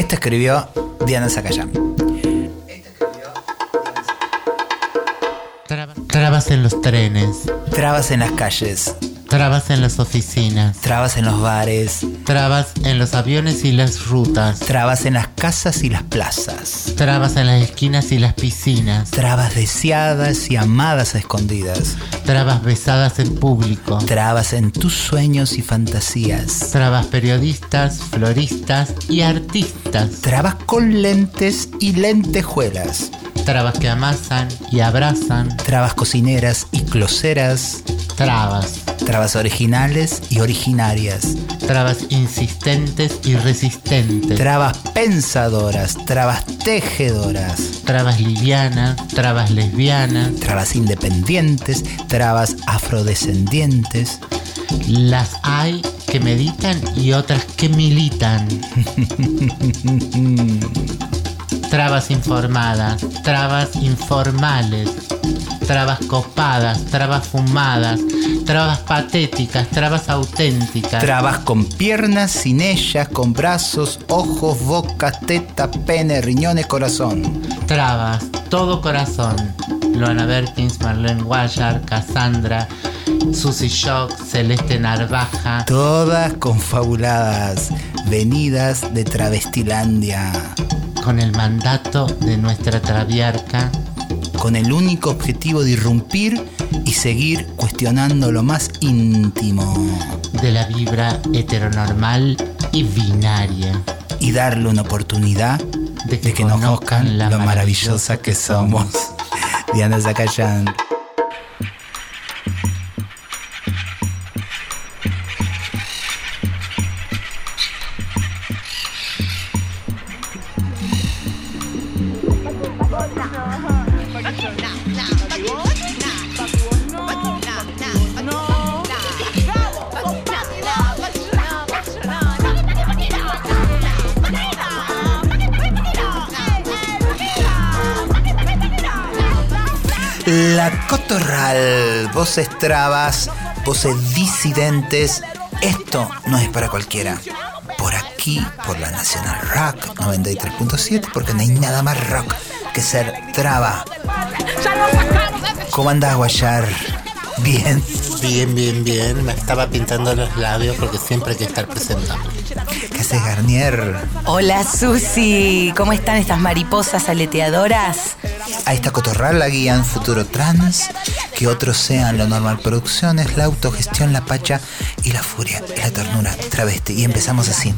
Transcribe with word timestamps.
Esto 0.00 0.14
escribió 0.14 0.66
Diana 1.04 1.28
Zacayán. 1.28 1.70
Trabas 6.06 6.50
en 6.50 6.62
los 6.62 6.80
trenes. 6.80 7.42
Trabas 7.70 8.10
en 8.10 8.20
las 8.20 8.32
calles. 8.32 8.96
Trabas 9.30 9.70
en 9.70 9.80
las 9.80 10.00
oficinas. 10.00 10.76
Trabas 10.78 11.16
en 11.16 11.24
los 11.24 11.40
bares. 11.40 12.04
Trabas 12.24 12.72
en 12.82 12.98
los 12.98 13.14
aviones 13.14 13.64
y 13.64 13.70
las 13.70 14.06
rutas. 14.06 14.58
Trabas 14.58 15.06
en 15.06 15.14
las 15.14 15.28
casas 15.28 15.84
y 15.84 15.88
las 15.88 16.02
plazas. 16.02 16.94
Trabas 16.96 17.36
en 17.36 17.46
las 17.46 17.62
esquinas 17.62 18.10
y 18.10 18.18
las 18.18 18.34
piscinas. 18.34 19.12
Trabas 19.12 19.54
deseadas 19.54 20.50
y 20.50 20.56
amadas 20.56 21.14
a 21.14 21.18
escondidas. 21.18 21.96
Trabas 22.24 22.64
besadas 22.64 23.20
en 23.20 23.36
público. 23.36 23.98
Trabas 23.98 24.52
en 24.52 24.72
tus 24.72 24.94
sueños 24.94 25.52
y 25.52 25.62
fantasías. 25.62 26.70
Trabas 26.72 27.06
periodistas, 27.06 28.00
floristas 28.00 28.94
y 29.08 29.20
artistas. 29.20 30.22
Trabas 30.22 30.56
con 30.66 31.02
lentes 31.02 31.68
y 31.78 31.92
lentejuelas. 31.92 33.12
Trabas 33.44 33.78
que 33.78 33.88
amasan 33.88 34.48
y 34.72 34.80
abrazan. 34.80 35.56
Trabas 35.56 35.94
cocineras 35.94 36.66
y 36.72 36.82
closeras. 36.82 37.84
Trabas. 38.16 38.89
Trabas 39.04 39.36
originales 39.36 40.22
y 40.30 40.40
originarias. 40.40 41.36
Trabas 41.66 42.06
insistentes 42.10 43.20
y 43.24 43.34
resistentes. 43.36 44.36
Trabas 44.36 44.78
pensadoras. 44.94 45.96
Trabas 46.06 46.44
tejedoras. 46.64 47.82
Trabas 47.84 48.20
livianas. 48.20 48.96
Trabas 49.08 49.50
lesbianas. 49.50 50.34
Trabas 50.36 50.76
independientes. 50.76 51.84
Trabas 52.08 52.56
afrodescendientes. 52.66 54.20
Las 54.86 55.36
hay 55.42 55.82
que 56.10 56.20
meditan 56.20 56.80
y 56.96 57.12
otras 57.12 57.44
que 57.44 57.68
militan. 57.68 58.48
trabas 61.70 62.10
informadas, 62.10 63.00
trabas 63.22 63.76
informales, 63.76 64.90
trabas 65.70 66.00
copadas, 66.06 66.84
trabas 66.86 67.28
fumadas, 67.28 68.00
trabas 68.44 68.80
patéticas, 68.80 69.68
trabas 69.68 70.08
auténticas. 70.08 71.00
Trabas 71.00 71.38
con 71.38 71.64
piernas, 71.64 72.32
sin 72.32 72.60
ellas, 72.60 73.06
con 73.06 73.32
brazos, 73.32 74.00
ojos, 74.08 74.60
boca, 74.64 75.12
teta, 75.12 75.70
pene, 75.70 76.22
riñones, 76.22 76.66
corazón. 76.66 77.40
Trabas, 77.68 78.24
todo 78.48 78.80
corazón. 78.80 79.36
Loana 79.94 80.26
Berkins, 80.26 80.80
Marlene 80.80 81.22
Guayar, 81.22 81.82
Cassandra, 81.82 82.66
Susy 83.32 83.68
Shock, 83.68 84.12
Celeste 84.26 84.76
Narvaja. 84.76 85.64
Todas 85.66 86.32
confabuladas, 86.32 87.70
venidas 88.06 88.92
de 88.92 89.04
Travestilandia. 89.04 90.32
Con 91.04 91.20
el 91.20 91.30
mandato 91.30 92.06
de 92.06 92.36
nuestra 92.36 92.80
traviarca. 92.80 93.70
Con 94.40 94.56
el 94.56 94.72
único 94.72 95.10
objetivo 95.10 95.62
de 95.62 95.72
irrumpir 95.72 96.42
y 96.86 96.94
seguir 96.94 97.46
cuestionando 97.56 98.32
lo 98.32 98.42
más 98.42 98.70
íntimo. 98.80 99.76
De 100.40 100.50
la 100.50 100.66
vibra 100.66 101.20
heteronormal 101.34 102.38
y 102.72 102.82
binaria. 102.84 103.82
Y 104.18 104.32
darle 104.32 104.70
una 104.70 104.80
oportunidad 104.80 105.60
de 106.06 106.20
que, 106.20 106.32
conozcan, 106.32 107.18
lo 107.18 107.38
maravillosa 107.38 108.16
que 108.16 108.34
somos. 108.34 108.86
Diana 109.74 110.00
Zacayán. 110.00 110.64
Voces 142.20 142.50
trabas, 142.58 143.30
voces 143.64 144.14
disidentes. 144.14 145.22
Esto 145.62 146.06
no 146.26 146.36
es 146.36 146.50
para 146.50 146.68
cualquiera. 146.68 147.18
Por 147.78 147.94
aquí, 147.94 148.46
por 148.66 148.78
la 148.78 148.90
Nacional 148.90 149.40
Rock 149.40 149.96
93.7, 149.96 151.08
porque 151.14 151.32
no 151.32 151.40
hay 151.40 151.48
nada 151.48 151.82
más 151.82 152.10
rock 152.10 152.34
que 152.74 152.82
ser 152.82 153.14
traba. 153.32 153.86
¿Cómo 155.70 155.88
andás, 155.88 156.14
Guayar? 156.16 156.68
Bien. 157.38 157.82
Bien, 158.20 158.54
bien, 158.54 158.84
bien. 158.84 159.24
Me 159.24 159.32
estaba 159.32 159.66
pintando 159.68 160.14
los 160.14 160.36
labios 160.36 160.76
porque 160.76 160.98
siempre 160.98 161.32
hay 161.32 161.38
que 161.38 161.44
estar 161.44 161.66
presentando. 161.66 162.22
¿Qué 162.92 163.00
haces, 163.00 163.24
Garnier? 163.24 163.96
Hola, 164.26 164.62
Susi. 164.64 165.72
¿Cómo 165.74 165.94
están 165.94 166.16
estas 166.16 166.38
mariposas 166.38 167.08
aleteadoras? 167.08 168.16
A 168.66 168.74
esta 168.74 168.90
cotorral 168.90 169.38
la 169.38 169.48
guían 169.48 169.84
Futuro 169.84 170.26
Trans, 170.26 170.90
que 171.40 171.48
otros 171.48 171.78
sean 171.78 172.18
lo 172.18 172.28
normal 172.28 172.58
producciones, 172.58 173.38
la 173.38 173.46
autogestión, 173.46 174.12
la 174.12 174.20
pacha 174.20 174.60
y 175.04 175.12
la 175.12 175.22
furia 175.22 175.62
y 175.74 175.80
la 175.80 175.90
ternura 175.90 176.36
travesti. 176.50 176.92
Y 176.92 177.04
empezamos 177.04 177.48
así. 177.48 177.72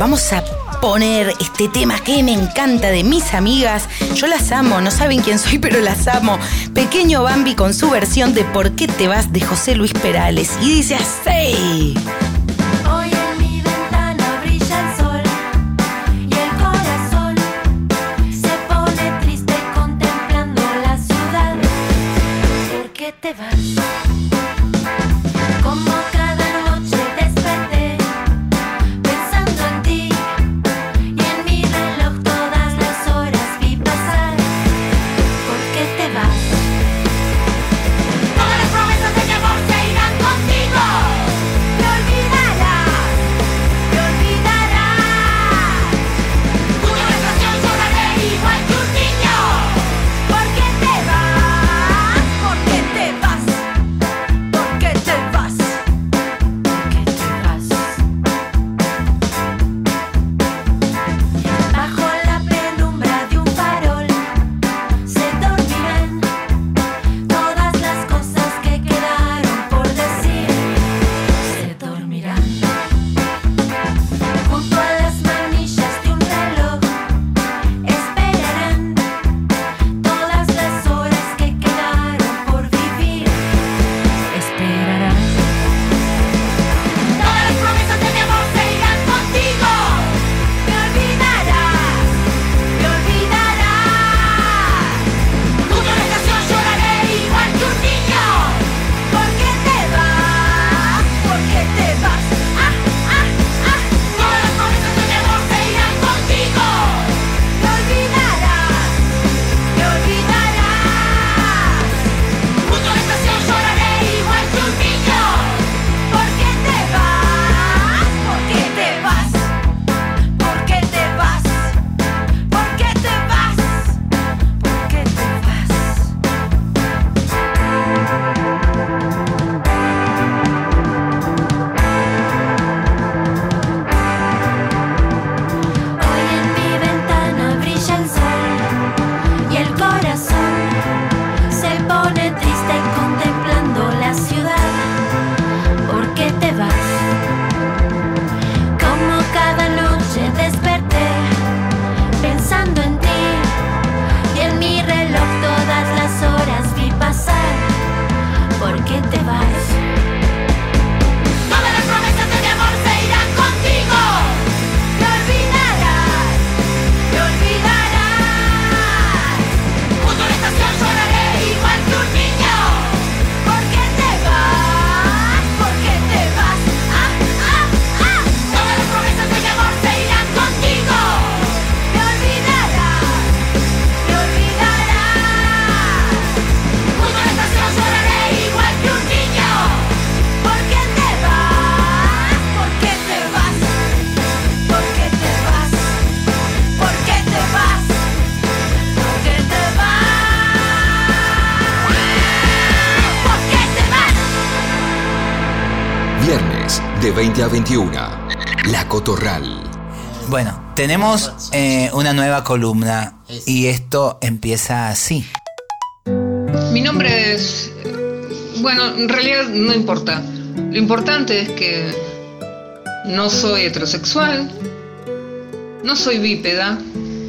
Vamos 0.00 0.32
a 0.32 0.42
poner 0.80 1.32
este 1.38 1.68
tema 1.68 2.00
que 2.00 2.24
me 2.24 2.32
encanta 2.32 2.88
de 2.88 3.04
mis 3.04 3.34
amigas. 3.34 3.84
Yo 4.16 4.26
las 4.26 4.50
amo, 4.50 4.80
no 4.80 4.90
saben 4.90 5.22
quién 5.22 5.38
soy, 5.38 5.60
pero 5.60 5.80
las 5.80 6.08
amo. 6.08 6.40
Pequeño 6.74 7.22
Bambi 7.22 7.54
con 7.54 7.72
su 7.72 7.88
versión 7.88 8.34
de 8.34 8.42
¿Por 8.42 8.72
qué 8.72 8.88
te 8.88 9.06
vas? 9.06 9.32
de 9.32 9.42
José 9.42 9.76
Luis 9.76 9.92
Perales. 9.92 10.50
Y 10.60 10.70
dice 10.70 10.96
así. 10.96 11.94
21. 207.56 207.90
La 208.70 208.86
Cotorral. 208.86 209.62
Bueno, 210.28 210.72
tenemos 210.76 211.32
eh, 211.52 211.88
una 211.94 212.12
nueva 212.12 212.44
columna 212.44 213.22
y 213.46 213.68
esto 213.68 214.18
empieza 214.20 214.90
así. 214.90 215.24
Mi 216.74 216.82
nombre 216.82 217.32
es... 217.32 217.72
Bueno, 218.60 218.88
en 218.88 219.08
realidad 219.08 219.48
no 219.48 219.72
importa. 219.72 220.22
Lo 220.70 220.76
importante 220.76 221.40
es 221.40 221.48
que 221.52 221.94
no 223.06 223.30
soy 223.30 223.62
heterosexual, 223.62 224.50
no 225.82 225.96
soy 225.96 226.18
bípeda, 226.18 226.78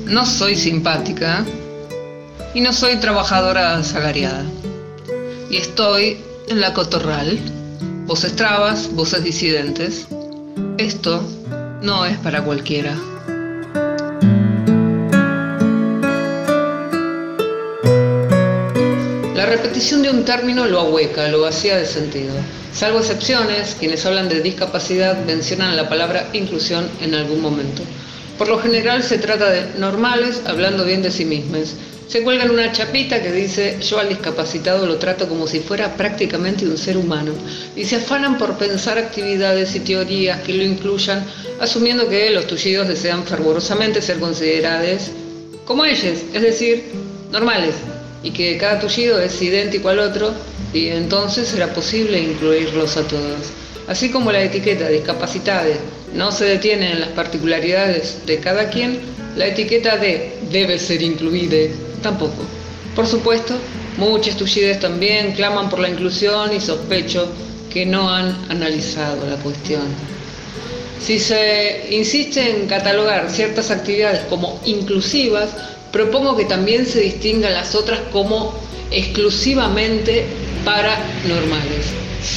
no 0.08 0.26
soy 0.26 0.58
simpática 0.58 1.46
y 2.54 2.60
no 2.60 2.74
soy 2.74 2.98
trabajadora 2.98 3.78
asalariada. 3.78 4.44
Y 5.50 5.56
estoy 5.56 6.18
en 6.50 6.60
la 6.60 6.74
cotorral. 6.74 7.40
Voces 8.08 8.36
trabas, 8.36 8.94
voces 8.94 9.24
disidentes. 9.24 10.06
Esto 10.78 11.24
no 11.82 12.06
es 12.06 12.20
para 12.20 12.44
cualquiera. 12.44 12.96
La 19.34 19.48
repetición 19.48 20.04
de 20.04 20.12
un 20.12 20.24
término 20.24 20.68
lo 20.68 20.80
ahueca, 20.80 21.30
lo 21.30 21.42
vacía 21.42 21.78
de 21.78 21.88
sentido. 21.88 22.36
Salvo 22.74 23.00
excepciones, 23.00 23.76
quienes 23.80 24.06
hablan 24.06 24.30
de 24.30 24.42
discapacidad 24.42 25.18
mencionan 25.26 25.76
la 25.76 25.90
palabra 25.90 26.30
inclusión 26.34 26.88
en 27.02 27.16
algún 27.16 27.42
momento. 27.42 27.82
Por 28.38 28.48
lo 28.48 28.60
general 28.60 29.02
se 29.02 29.18
trata 29.18 29.50
de 29.50 29.80
normales 29.80 30.44
hablando 30.46 30.86
bien 30.86 31.02
de 31.02 31.10
sí 31.10 31.26
mismos. 31.26 31.74
Se 32.08 32.24
cuelgan 32.24 32.52
una 32.52 32.72
chapita 32.72 33.22
que 33.22 33.34
dice 33.34 33.80
yo 33.82 34.00
al 34.00 34.08
discapacitado 34.08 34.86
lo 34.86 34.96
trato 34.96 35.28
como 35.28 35.46
si 35.46 35.60
fuera 35.60 35.98
prácticamente 35.98 36.66
un 36.66 36.78
ser 36.78 36.96
humano 36.96 37.34
y 37.76 37.84
se 37.84 37.98
afanan 37.98 38.38
por 38.38 38.58
pensar 38.58 38.98
actividades 38.98 39.76
y 39.76 39.82
teorías 39.82 40.42
que 40.42 40.54
lo 40.54 40.64
incluyan, 40.64 41.26
asumiendo 41.60 42.08
que 42.08 42.30
los 42.30 42.48
tullidos 42.48 42.88
desean 42.88 43.26
fervorosamente 43.26 44.02
ser 44.02 44.20
considerados 44.20 45.12
como 45.66 45.84
ellos, 45.84 46.20
es 46.34 46.42
decir, 46.42 46.86
normales, 47.30 47.76
y 48.24 48.32
que 48.32 48.58
cada 48.58 48.80
tullido 48.80 49.20
es 49.20 49.42
idéntico 49.42 49.90
al 49.90 50.00
otro 50.00 50.34
y 50.74 50.88
entonces 50.88 51.50
será 51.50 51.74
posible 51.74 52.20
incluirlos 52.20 52.96
a 52.96 53.06
todos. 53.06 53.52
Así 53.86 54.12
como 54.12 54.32
la 54.32 54.44
etiqueta 54.44 54.88
discapacitades 54.88 55.78
no 56.14 56.32
se 56.32 56.46
detiene 56.46 56.94
en 56.94 57.02
las 57.02 57.10
particularidades 57.10 58.26
de 58.26 58.40
cada 58.40 58.70
quien, 58.70 59.00
la 59.36 59.48
etiqueta 59.48 59.98
de 59.98 60.38
debe 60.50 60.80
ser 60.80 61.02
incluida 61.02 61.68
tampoco. 62.08 62.42
Por 62.96 63.06
supuesto, 63.06 63.54
muchos 63.98 64.38
tullides 64.38 64.80
también 64.80 65.34
claman 65.34 65.70
por 65.70 65.80
la 65.80 65.90
inclusión 65.90 66.56
y 66.56 66.62
sospecho 66.62 67.28
que 67.70 67.86
no 67.86 68.10
han 68.10 68.50
analizado 68.50 69.28
la 69.30 69.36
cuestión. 69.36 69.84
Si 71.06 71.20
se 71.20 71.88
insiste 71.92 72.50
en 72.50 72.68
catalogar 72.68 73.30
ciertas 73.30 73.72
actividades 73.72 74.22
como 74.30 74.60
inclusivas, 74.66 75.50
propongo 75.92 76.38
que 76.38 76.46
también 76.46 76.86
se 76.86 77.02
distingan 77.02 77.54
las 77.54 77.76
otras 77.76 78.00
como 78.12 78.54
exclusivamente 78.90 80.26
paranormales. 80.64 81.88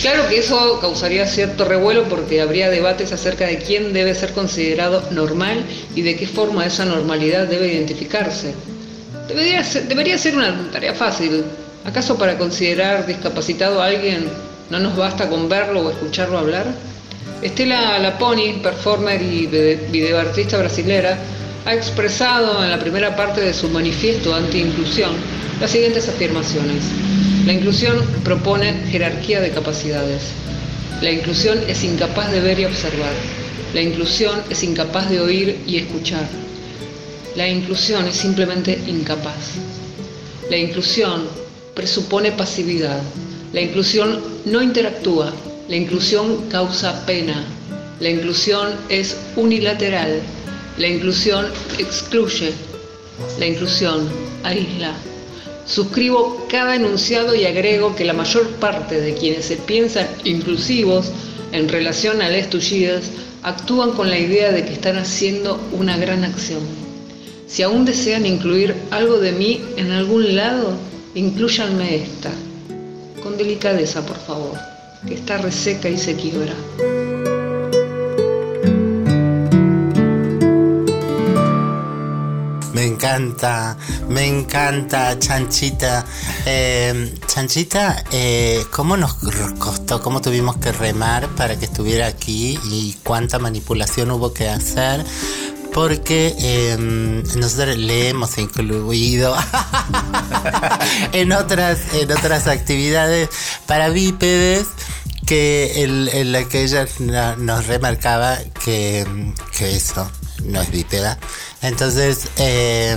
Claro 0.03 0.29
que 0.29 0.39
eso 0.39 0.79
causaría 0.81 1.27
cierto 1.27 1.65
revuelo 1.65 2.05
porque 2.09 2.41
habría 2.41 2.71
debates 2.71 3.13
acerca 3.13 3.47
de 3.47 3.59
quién 3.59 3.93
debe 3.93 4.15
ser 4.15 4.33
considerado 4.33 5.03
normal 5.11 5.65
y 5.95 6.03
de 6.03 6.17
qué 6.17 6.27
forma 6.27 6.67
esa 6.67 6.85
normalidad 6.85 7.47
debe 7.47 7.73
identificarse. 7.73 8.55
Debería 9.35 10.19
ser, 10.19 10.35
una 10.37 10.71
tarea 10.73 10.95
fácil. 10.95 11.45
¿Acaso 11.85 12.19
para 12.19 12.37
considerar 12.37 13.07
discapacitado 13.07 13.81
a 13.81 13.87
alguien 13.87 14.29
no 14.69 14.79
nos 14.79 14.97
basta 14.97 15.29
con 15.29 15.49
verlo 15.49 15.81
o 15.87 15.91
escucharlo 15.91 16.39
hablar? 16.39 16.67
Estela 17.43 17.99
Laponi, 17.99 18.61
performer 18.63 19.21
y 19.23 19.47
vide- 19.47 19.89
videoartista 19.91 20.59
brasilera, 20.59 21.19
ha 21.65 21.75
expresado 21.75 22.63
en 22.63 22.71
la 22.71 22.79
primera 22.79 23.17
parte 23.17 23.41
de 23.41 23.55
su 23.55 23.69
manifiesto 23.69 24.35
anti-inclusión 24.35 25.13
las 25.61 25.71
siguientes 25.71 26.09
afirmaciones. 26.09 26.85
La 27.47 27.53
inclusión 27.53 27.97
propone 28.25 28.73
jerarquía 28.91 29.41
de 29.41 29.51
capacidades. 29.51 30.23
La 31.01 31.11
inclusión 31.11 31.59
es 31.67 31.83
incapaz 31.83 32.31
de 32.31 32.41
ver 32.41 32.61
y 32.61 32.65
observar. 32.67 33.13
La 33.73 33.81
inclusión 33.81 34.43
es 34.51 34.63
incapaz 34.63 35.09
de 35.09 35.21
oír 35.21 35.59
y 35.67 35.77
escuchar. 35.79 36.27
La 37.37 37.49
inclusión 37.49 38.07
es 38.09 38.17
simplemente 38.17 38.79
incapaz. 38.89 39.55
La 40.51 40.57
inclusión 40.57 41.29
presupone 41.75 42.33
pasividad. 42.33 43.01
La 43.53 43.61
inclusión 43.61 44.21
no 44.47 44.61
interactúa. 44.61 45.33
La 45.69 45.77
inclusión 45.77 46.49
causa 46.49 47.07
pena. 47.07 47.45
La 48.01 48.11
inclusión 48.11 48.71
es 48.89 49.17
unilateral. 49.37 50.21
La 50.77 50.89
inclusión 50.89 51.47
excluye. 51.79 52.53
La 53.39 53.47
inclusión 53.47 54.09
aísla. 54.43 54.93
Suscribo 55.67 56.49
cada 56.51 56.75
enunciado 56.75 57.37
y 57.37 57.45
agrego 57.45 57.95
que 57.95 58.05
la 58.05 58.13
mayor 58.13 58.49
parte 58.57 59.01
de 59.01 59.15
quienes 59.15 59.45
se 59.45 59.57
piensan 59.57 60.09
inclusivos 60.25 61.13
en 61.53 61.69
relación 61.69 62.23
a 62.23 62.29
las 62.29 62.51
tullidas 62.51 63.05
actúan 63.43 63.93
con 63.93 64.11
la 64.11 64.19
idea 64.19 64.51
de 64.51 64.65
que 64.65 64.73
están 64.73 64.97
haciendo 64.99 65.61
una 65.73 65.97
gran 65.97 66.25
acción. 66.25 66.80
Si 67.51 67.65
aún 67.65 67.85
desean 67.85 68.27
incluir 68.27 68.77
algo 68.93 69.19
de 69.19 69.33
mí 69.33 69.61
en 69.77 69.91
algún 69.91 70.37
lado, 70.37 70.73
incluyanme 71.17 71.97
esta. 71.97 72.31
Con 73.25 73.37
delicadeza, 73.37 74.07
por 74.07 74.19
favor, 74.19 74.57
que 75.05 75.15
está 75.15 75.37
reseca 75.37 75.89
y 75.89 75.99
se 75.99 76.15
quiebra. 76.15 76.55
Me 82.73 82.87
encanta, 82.87 83.77
me 84.09 84.29
encanta, 84.29 85.19
Chanchita. 85.19 86.07
Eh, 86.47 87.15
Chanchita, 87.27 88.05
eh, 88.13 88.65
¿cómo 88.71 88.97
nos 88.97 89.15
costó, 89.59 90.01
cómo 90.01 90.21
tuvimos 90.21 90.57
que 90.59 90.71
remar 90.71 91.29
para 91.35 91.59
que 91.59 91.65
estuviera 91.65 92.07
aquí 92.07 92.57
y 92.71 92.97
cuánta 93.03 93.41
manipulación 93.41 94.13
hubo 94.13 94.33
que 94.33 94.49
hacer? 94.49 95.05
Porque 95.73 96.35
eh, 96.39 96.77
nosotros 97.37 97.77
le 97.77 98.09
hemos 98.09 98.37
incluido 98.39 99.37
en 101.13 101.33
otras, 101.33 101.79
en 101.95 102.11
otras 102.13 102.47
actividades 102.47 103.29
para 103.67 103.89
bípedes 103.89 104.67
que 105.27 105.83
en 105.85 106.33
la 106.33 106.45
que 106.45 106.65
ella 106.65 106.87
no- 106.99 107.37
nos 107.37 107.67
remarcaba 107.67 108.39
que, 108.65 109.07
que 109.57 109.77
eso 109.77 110.11
no 110.45 110.61
es 110.61 110.71
bípeda. 110.73 111.19
Entonces, 111.63 112.29
eh, 112.37 112.97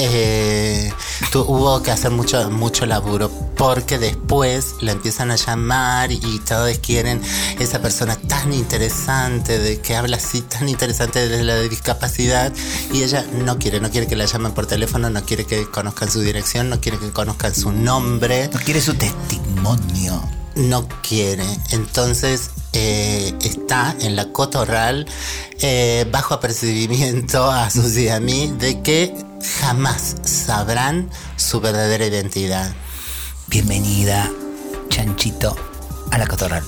eh, 0.00 0.92
hubo 1.34 1.82
que 1.82 1.90
hacer 1.90 2.12
mucho, 2.12 2.50
mucho 2.50 2.86
laburo 2.86 3.30
porque 3.56 3.98
después 3.98 4.76
la 4.80 4.92
empiezan 4.92 5.32
a 5.32 5.36
llamar 5.36 6.12
y 6.12 6.38
todos 6.46 6.78
quieren 6.78 7.20
esa 7.58 7.82
persona 7.82 8.14
tan 8.14 8.52
interesante, 8.52 9.58
de 9.58 9.80
que 9.80 9.96
habla 9.96 10.18
así 10.18 10.42
tan 10.42 10.68
interesante 10.68 11.28
de 11.28 11.42
la 11.42 11.58
discapacidad 11.62 12.52
y 12.92 13.02
ella 13.02 13.26
no 13.44 13.58
quiere, 13.58 13.80
no 13.80 13.90
quiere 13.90 14.06
que 14.06 14.14
la 14.14 14.26
llamen 14.26 14.52
por 14.52 14.66
teléfono, 14.66 15.10
no 15.10 15.24
quiere 15.24 15.44
que 15.44 15.68
conozcan 15.68 16.10
su 16.10 16.20
dirección, 16.20 16.70
no 16.70 16.80
quiere 16.80 16.98
que 16.98 17.10
conozcan 17.10 17.54
su 17.54 17.72
nombre 17.72 18.48
No 18.52 18.60
quiere 18.60 18.80
su 18.80 18.94
testimonio. 18.94 20.22
No 20.58 20.86
quiere. 21.02 21.44
Entonces 21.70 22.50
eh, 22.72 23.32
está 23.42 23.94
en 24.00 24.16
la 24.16 24.32
cotorral 24.32 25.06
eh, 25.60 26.06
bajo 26.10 26.34
apercibimiento 26.34 27.50
a 27.50 27.70
Susi 27.70 28.04
y 28.04 28.08
a 28.08 28.20
mí 28.20 28.52
de 28.58 28.82
que 28.82 29.14
jamás 29.60 30.16
sabrán 30.24 31.10
su 31.36 31.60
verdadera 31.60 32.06
identidad. 32.06 32.72
Bienvenida, 33.46 34.30
Chanchito, 34.90 35.56
a 36.10 36.18
la 36.18 36.26
cotorral. 36.26 36.64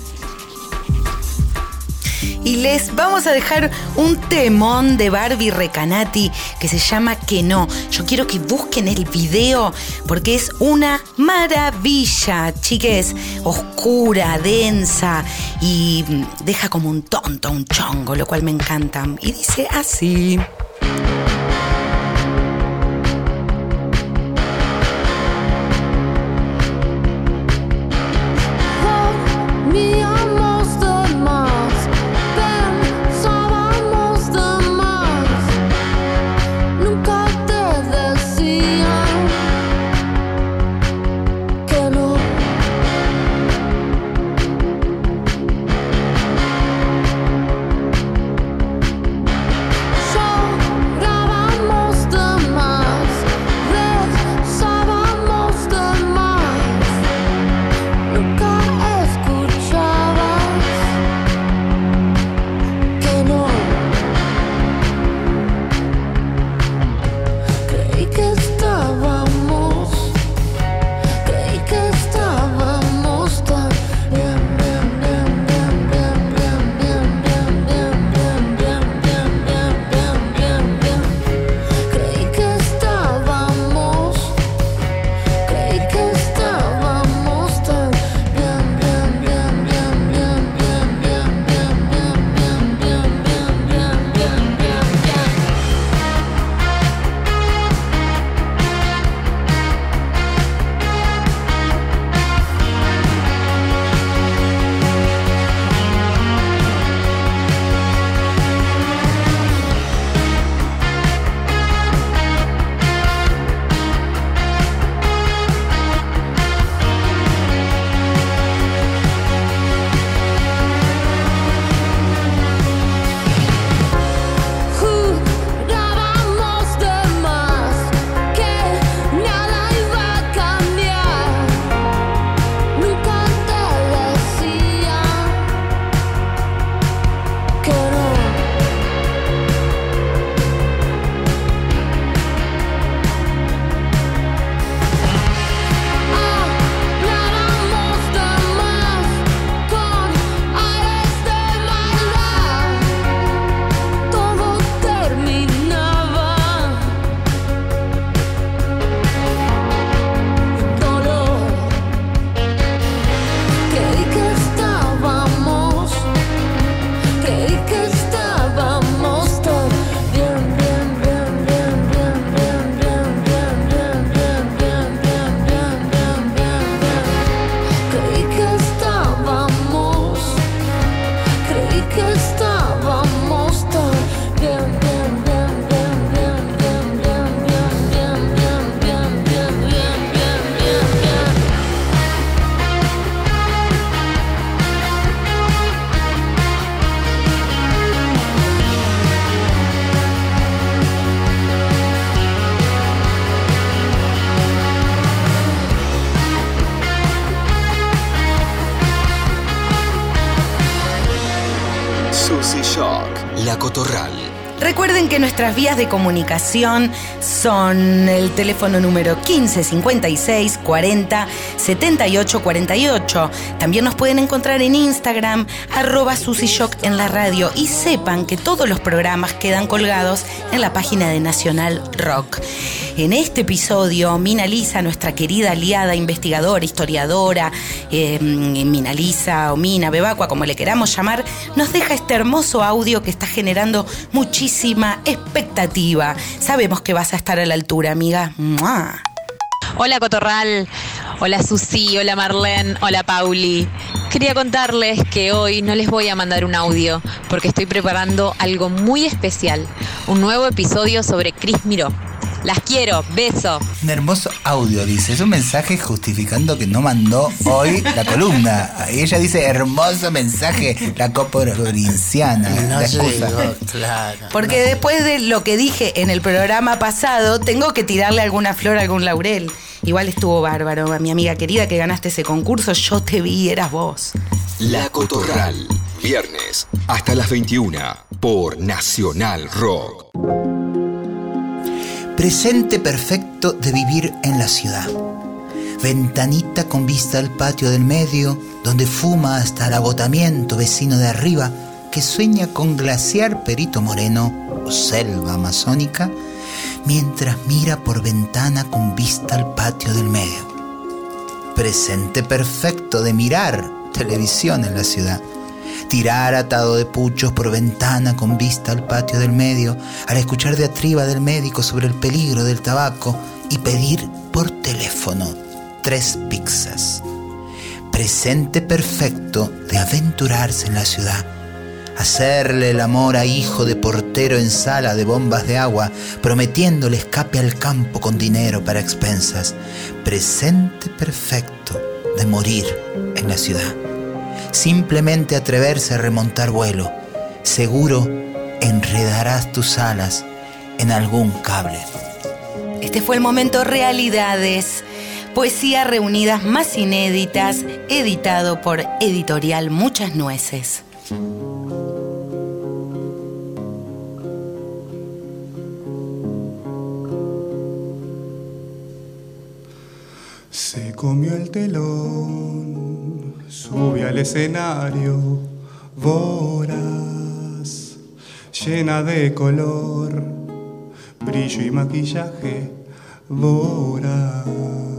Y 2.45 2.57
les 2.57 2.95
vamos 2.95 3.27
a 3.27 3.33
dejar 3.33 3.71
un 3.97 4.17
temón 4.17 4.97
de 4.97 5.11
Barbie 5.11 5.51
Recanati 5.51 6.31
que 6.59 6.69
se 6.69 6.79
llama 6.79 7.17
Que 7.17 7.43
no. 7.43 7.69
Yo 7.91 8.05
quiero 8.05 8.27
que 8.27 8.39
busquen 8.39 8.89
el 8.89 9.05
video 9.05 9.73
porque 10.07 10.35
es 10.35 10.51
una 10.59 11.01
maravilla, 11.17 12.53
chiques. 12.61 13.15
Oscura, 13.45 14.39
densa 14.39 15.25
y 15.61 16.05
mm, 16.07 16.45
deja 16.45 16.69
como 16.69 16.91
un 16.91 17.03
tonto, 17.03 17.51
un 17.51 17.65
chongo, 17.65 18.15
lo 18.15 18.27
cual 18.27 18.43
me 18.43 18.51
encanta. 18.51 19.07
Y 19.21 19.33
dice 19.33 19.67
así. 19.71 20.39
Nuestras 215.51 215.57
vías 215.57 215.77
de 215.77 215.89
comunicación 215.89 216.93
son 217.21 218.09
el 218.09 218.31
teléfono 218.33 218.79
número 218.79 219.17
1556 219.17 220.59
40 220.63 221.27
78 221.57 222.43
48. 222.43 223.31
También 223.59 223.85
nos 223.85 223.97
pueden 223.97 224.19
encontrar 224.21 224.63
en 224.63 224.75
Instagram, 224.75 225.47
arroba 225.75 226.15
Shock 226.15 226.77
en 226.83 226.97
la 226.97 227.09
radio. 227.09 227.51
Y 227.57 227.67
sepan 227.67 228.27
que 228.27 228.37
todos 228.37 228.69
los 228.69 228.81
programas 228.81 229.33
quedan 229.33 229.67
colgados 229.67 230.25
en 230.53 230.61
la 230.61 230.73
página 230.73 231.09
de 231.09 231.21
Nacional 231.21 231.83
Rock. 231.97 232.41
En 232.97 233.13
este 233.13 233.43
episodio, 233.43 234.19
Mina 234.19 234.47
Lisa, 234.47 234.83
nuestra 234.83 235.15
querida 235.15 235.53
aliada, 235.53 235.95
investigadora, 235.95 236.65
historiadora, 236.65 237.53
eh, 237.91 238.19
Mina 238.21 238.93
Lisa 238.93 239.53
o 239.53 239.57
Mina 239.57 239.91
Bebacua, 239.91 240.29
como 240.29 240.45
le 240.45 240.57
queramos 240.57 240.95
llamar, 240.95 241.25
nos 241.57 241.73
deja 241.73 241.95
este 241.95 242.15
hermoso 242.15 242.63
audio 242.63 243.03
que 243.03 243.11
está 243.11 243.27
generando 243.27 243.87
muchísima 244.13 245.01
expectativa. 245.05 246.17
Sabemos 246.41 246.81
que 246.81 246.93
vas 246.93 247.13
a 247.13 247.17
estar 247.17 247.39
a 247.39 247.47
la 247.47 247.55
altura, 247.55 247.93
amiga. 247.93 248.33
¡Mua! 248.37 249.01
Hola 249.77 250.01
Cotorral, 250.01 250.69
hola 251.21 251.43
Susi, 251.43 251.97
hola 251.97 252.17
Marlene, 252.17 252.75
hola 252.83 253.03
Pauli. 253.05 253.69
Quería 254.11 254.35
contarles 254.35 255.03
que 255.11 255.33
hoy 255.33 255.63
no 255.63 255.75
les 255.77 255.89
voy 255.89 256.09
a 256.09 256.17
mandar 256.17 256.45
un 256.45 256.57
audio 256.57 257.01
porque 257.29 257.49
estoy 257.49 257.67
preparando 257.67 258.35
algo 258.39 258.69
muy 258.69 259.07
especial, 259.07 259.67
un 260.09 260.21
nuevo 260.21 260.47
episodio 260.49 261.03
sobre 261.05 261.33
Cris 261.33 261.65
Miró. 261.65 261.93
Las 262.45 262.61
quiero, 262.61 263.05
beso. 263.15 263.61
Un 263.83 263.91
hermoso 263.91 264.31
audio, 264.45 264.87
dice. 264.87 265.13
Es 265.13 265.21
un 265.21 265.29
mensaje 265.29 265.77
justificando 265.77 266.57
que 266.57 266.67
no 266.67 266.81
mandó 266.81 267.31
hoy 267.45 267.83
la 267.83 268.05
columna. 268.05 268.71
Y 268.93 269.01
ella 269.01 269.19
dice, 269.19 269.45
hermoso 269.45 270.11
mensaje, 270.11 270.95
la 270.97 271.13
copa 271.13 271.41
provinciana. 271.45 272.49
No 272.49 272.81
la 272.81 272.87
excusa. 272.87 273.29
llegó, 273.29 273.55
claro. 273.71 274.27
Porque 274.33 274.61
después 274.63 275.05
de 275.05 275.19
lo 275.19 275.45
que 275.45 275.59
dije 275.59 276.01
en 276.01 276.09
el 276.09 276.23
programa 276.23 276.79
pasado, 276.79 277.41
tengo 277.41 277.75
que 277.75 277.85
tirarle 277.85 278.23
alguna 278.23 278.55
flor 278.55 278.79
a 278.79 278.83
algún 278.83 279.05
laurel. 279.05 279.51
Igual 279.83 280.09
estuvo 280.09 280.41
bárbaro, 280.41 280.99
mi 280.99 281.11
amiga 281.11 281.37
querida 281.37 281.69
que 281.69 281.77
ganaste 281.77 282.09
ese 282.09 282.23
concurso, 282.23 282.73
yo 282.73 283.03
te 283.03 283.21
vi, 283.21 283.51
eras 283.51 283.71
vos. 283.71 284.13
La 284.59 284.89
Cotorral. 284.89 285.67
Viernes 286.03 286.67
hasta 286.87 287.15
las 287.15 287.29
21 287.29 287.79
por 288.21 288.59
Nacional 288.59 289.51
Rock. 289.51 290.07
Presente 292.21 292.79
perfecto 292.79 293.53
de 293.53 293.73
vivir 293.73 294.13
en 294.23 294.39
la 294.39 294.47
ciudad. 294.47 294.87
Ventanita 295.83 296.65
con 296.65 296.85
vista 296.85 297.19
al 297.19 297.31
patio 297.31 297.71
del 297.71 297.83
medio, 297.83 298.39
donde 298.63 298.87
fuma 298.87 299.39
hasta 299.39 299.69
el 299.69 299.73
agotamiento 299.73 300.59
vecino 300.59 300.99
de 300.99 301.07
arriba, 301.07 301.51
que 301.91 302.03
sueña 302.03 302.49
con 302.49 302.77
glaciar 302.77 303.43
Perito 303.43 303.81
Moreno 303.81 304.35
o 304.67 304.71
selva 304.71 305.33
amazónica, 305.33 306.11
mientras 306.85 307.39
mira 307.47 307.79
por 307.79 308.03
ventana 308.03 308.65
con 308.65 308.95
vista 308.95 309.37
al 309.37 309.55
patio 309.55 309.95
del 309.95 310.11
medio. 310.11 310.47
Presente 311.57 312.23
perfecto 312.23 313.03
de 313.03 313.15
mirar 313.15 313.67
televisión 313.95 314.67
en 314.67 314.75
la 314.75 314.85
ciudad. 314.85 315.23
Tirar 315.91 316.37
atado 316.37 316.77
de 316.77 316.87
puchos 316.87 317.33
por 317.33 317.51
ventana 317.51 318.15
con 318.15 318.39
vista 318.39 318.71
al 318.71 318.87
patio 318.87 319.19
del 319.19 319.33
medio, 319.33 319.77
al 320.07 320.19
escuchar 320.19 320.55
de 320.55 320.67
atriba 320.67 321.05
del 321.05 321.21
médico 321.21 321.65
sobre 321.65 321.89
el 321.89 321.95
peligro 321.95 322.45
del 322.45 322.61
tabaco 322.61 323.19
y 323.51 323.59
pedir 323.59 324.09
por 324.33 324.53
teléfono 324.63 325.35
tres 325.83 326.17
pizzas. 326.31 327.03
Presente 327.91 328.63
perfecto 328.63 329.53
de 329.69 329.79
aventurarse 329.79 330.69
en 330.69 330.75
la 330.75 330.85
ciudad. 330.85 331.27
Hacerle 331.99 332.71
el 332.71 332.81
amor 332.81 333.17
a 333.17 333.25
hijo 333.25 333.65
de 333.65 333.75
portero 333.75 334.39
en 334.39 334.49
sala 334.49 334.95
de 334.95 335.05
bombas 335.05 335.45
de 335.49 335.59
agua, 335.59 335.91
prometiéndole 336.23 336.99
escape 336.99 337.41
al 337.41 337.57
campo 337.57 338.01
con 338.01 338.17
dinero 338.17 338.65
para 338.65 338.79
expensas. 338.79 339.57
Presente 340.05 340.89
perfecto 340.89 341.83
de 342.17 342.27
morir 342.27 342.65
en 343.17 343.27
la 343.27 343.37
ciudad 343.37 343.90
simplemente 344.53 345.37
atreverse 345.37 345.95
a 345.95 345.99
remontar 345.99 346.51
vuelo. 346.51 346.91
Seguro 347.43 348.09
enredarás 348.61 349.53
tus 349.53 349.79
alas 349.79 350.25
en 350.79 350.91
algún 350.91 351.31
cable. 351.43 351.79
Este 352.81 353.03
fue 353.03 353.17
el 353.17 353.21
momento 353.21 353.65
Realidades, 353.65 354.85
poesía 355.35 355.85
reunidas 355.85 356.43
más 356.43 356.77
inéditas, 356.77 357.65
editado 357.89 358.61
por 358.61 358.85
Editorial 359.01 359.71
Muchas 359.71 360.15
Nueces. 360.15 360.83
Se 370.51 370.93
comió 370.95 371.35
el 371.35 371.51
telón, 371.51 372.90
sube 373.61 374.05
al 374.05 374.17
escenario, 374.17 375.39
voraz, 375.95 377.99
llena 378.65 379.03
de 379.03 379.35
color, 379.35 380.23
brillo 381.21 381.63
y 381.63 381.71
maquillaje, 381.71 382.71
voraz. 383.29 384.90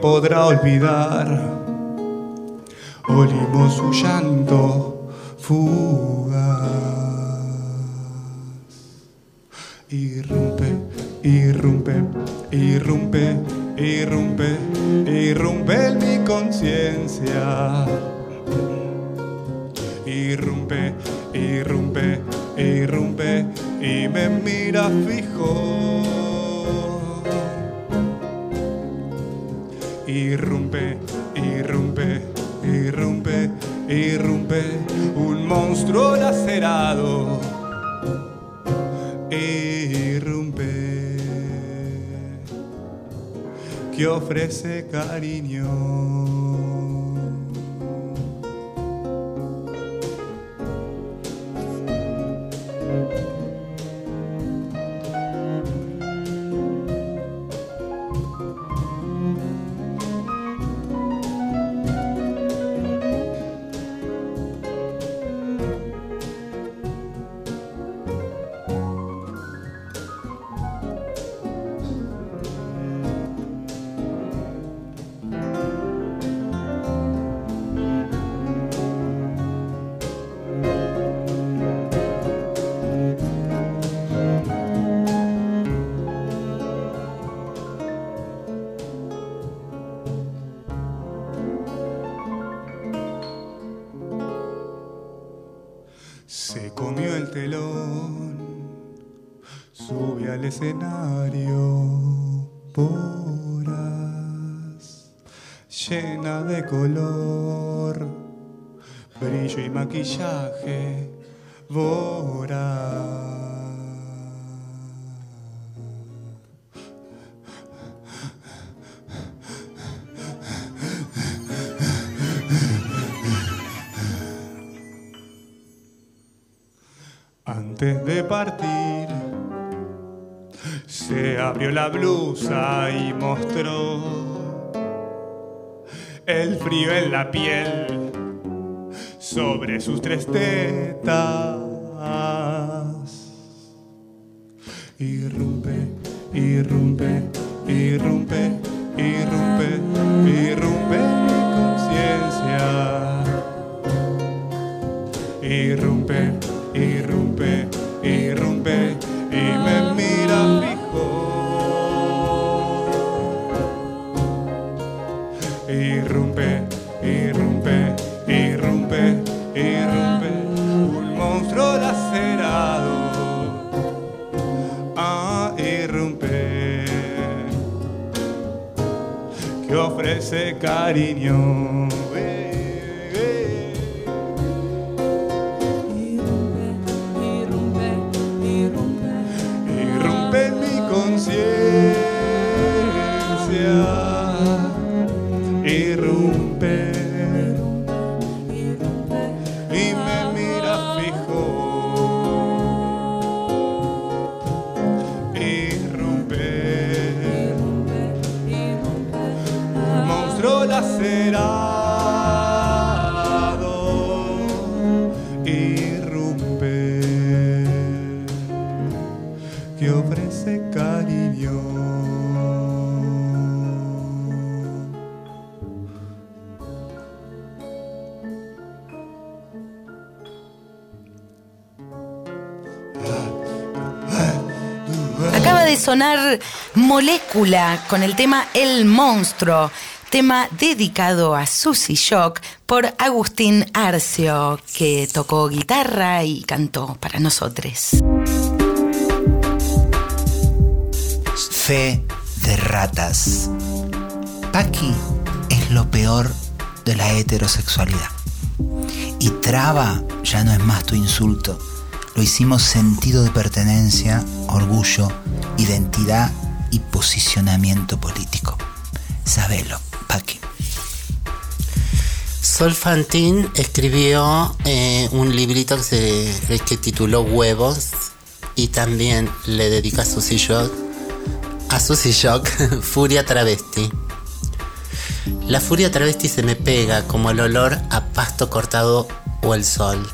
Podrá 0.00 0.46
olvidar? 0.46 1.26
Olimos 3.08 3.74
su 3.74 3.90
llanto 3.92 5.10
fugaz. 5.38 6.38
Irrumpe, 9.90 10.72
irrumpe, 11.22 12.04
irrumpe, 12.50 13.36
irrumpe, 13.76 14.58
irrumpe 15.06 15.86
en 15.86 15.98
mi 15.98 16.24
conciencia 16.26 17.86
irrumpe, 20.08 20.94
irrumpe, 21.34 22.20
irrumpe 22.56 23.46
y 23.80 24.08
me 24.08 24.28
mira 24.28 24.90
fijo. 25.06 26.17
Irrumpe, 30.08 30.96
irrumpe, 31.34 32.22
irrumpe, 32.64 33.50
irrumpe, 33.90 34.62
un 35.14 35.46
monstruo 35.46 36.16
lacerado. 36.16 37.38
Irrumpe, 39.30 40.70
que 43.94 44.06
ofrece 44.06 44.88
cariño. 44.90 46.47
Escenario 100.48 102.48
por 102.72 103.66
horas, 103.66 105.12
llena 105.68 106.42
de 106.42 106.64
color, 106.64 108.08
brillo 109.20 109.60
y 109.60 109.70
maquillaje, 109.70 111.10
voraz. 111.68 113.17
La 131.72 131.88
blusa 131.88 132.88
y 132.90 133.12
mostró 133.12 134.00
el 136.24 136.56
frío 136.56 136.92
en 136.92 137.10
la 137.10 137.30
piel 137.30 138.10
sobre 139.18 139.80
sus 139.80 140.00
tres 140.00 140.26
tetas. 140.26 141.58
Irrumpe, 144.98 145.88
irrumpe, 146.32 147.22
irrumpe, 147.66 148.50
irrumpe, 148.96 149.80
irrumpe 150.26 150.98
mi 151.24 151.38
conciencia. 151.56 152.64
Irrumpe, 155.42 156.32
irrumpe 156.74 157.67
ofrece 180.18 180.58
cariño. 180.58 181.88
Sonar 235.98 236.38
Molécula 236.76 237.84
con 237.88 238.04
el 238.04 238.14
tema 238.14 238.46
El 238.54 238.84
Monstruo, 238.84 239.68
tema 240.10 240.46
dedicado 240.52 241.34
a 241.34 241.44
Susy 241.44 241.94
Shock 241.94 242.40
por 242.66 242.94
Agustín 242.98 243.66
Arcio, 243.74 244.60
que 244.76 245.08
tocó 245.12 245.48
guitarra 245.48 246.22
y 246.22 246.42
cantó 246.42 246.96
para 247.00 247.18
nosotros. 247.18 247.96
Fe 251.50 252.04
de 252.44 252.56
ratas. 252.58 253.50
Paqui 254.52 254.94
es 255.50 255.68
lo 255.72 255.90
peor 255.90 256.32
de 256.84 256.94
la 256.94 257.10
heterosexualidad. 257.10 258.10
Y 259.18 259.30
traba 259.30 260.00
ya 260.22 260.44
no 260.44 260.52
es 260.52 260.60
más 260.60 260.84
tu 260.84 260.94
insulto. 260.94 261.58
Lo 262.18 262.24
hicimos 262.24 262.64
sentido 262.64 263.22
de 263.22 263.30
pertenencia, 263.30 264.24
orgullo, 264.48 265.06
identidad 265.56 266.32
y 266.72 266.80
posicionamiento 266.80 268.00
político. 268.00 268.58
Sabelo, 269.24 269.78
Paqui. 270.08 270.40
Sol 272.42 272.74
Fantin 272.74 273.48
escribió 273.54 274.52
eh, 274.64 275.08
un 275.12 275.36
librito 275.36 275.78
que 275.88 276.76
tituló 276.82 277.20
Huevos 277.20 277.90
y 278.56 278.66
también 278.66 279.30
le 279.46 279.70
dedica 279.70 280.02
a 280.02 280.04
Susy 280.04 280.38
Shock, 280.38 280.72
a 281.68 281.78
Susy 281.78 282.10
Shock 282.10 282.48
Furia 282.82 283.24
Travesti. 283.24 283.88
La 285.46 285.60
furia 285.60 285.92
travesti 285.92 286.28
se 286.28 286.42
me 286.42 286.56
pega 286.56 287.06
como 287.06 287.30
el 287.30 287.38
olor 287.38 287.78
a 287.90 288.06
pasto 288.06 288.50
cortado 288.50 289.06
o 289.42 289.54
el 289.54 289.64
sol. 289.64 290.04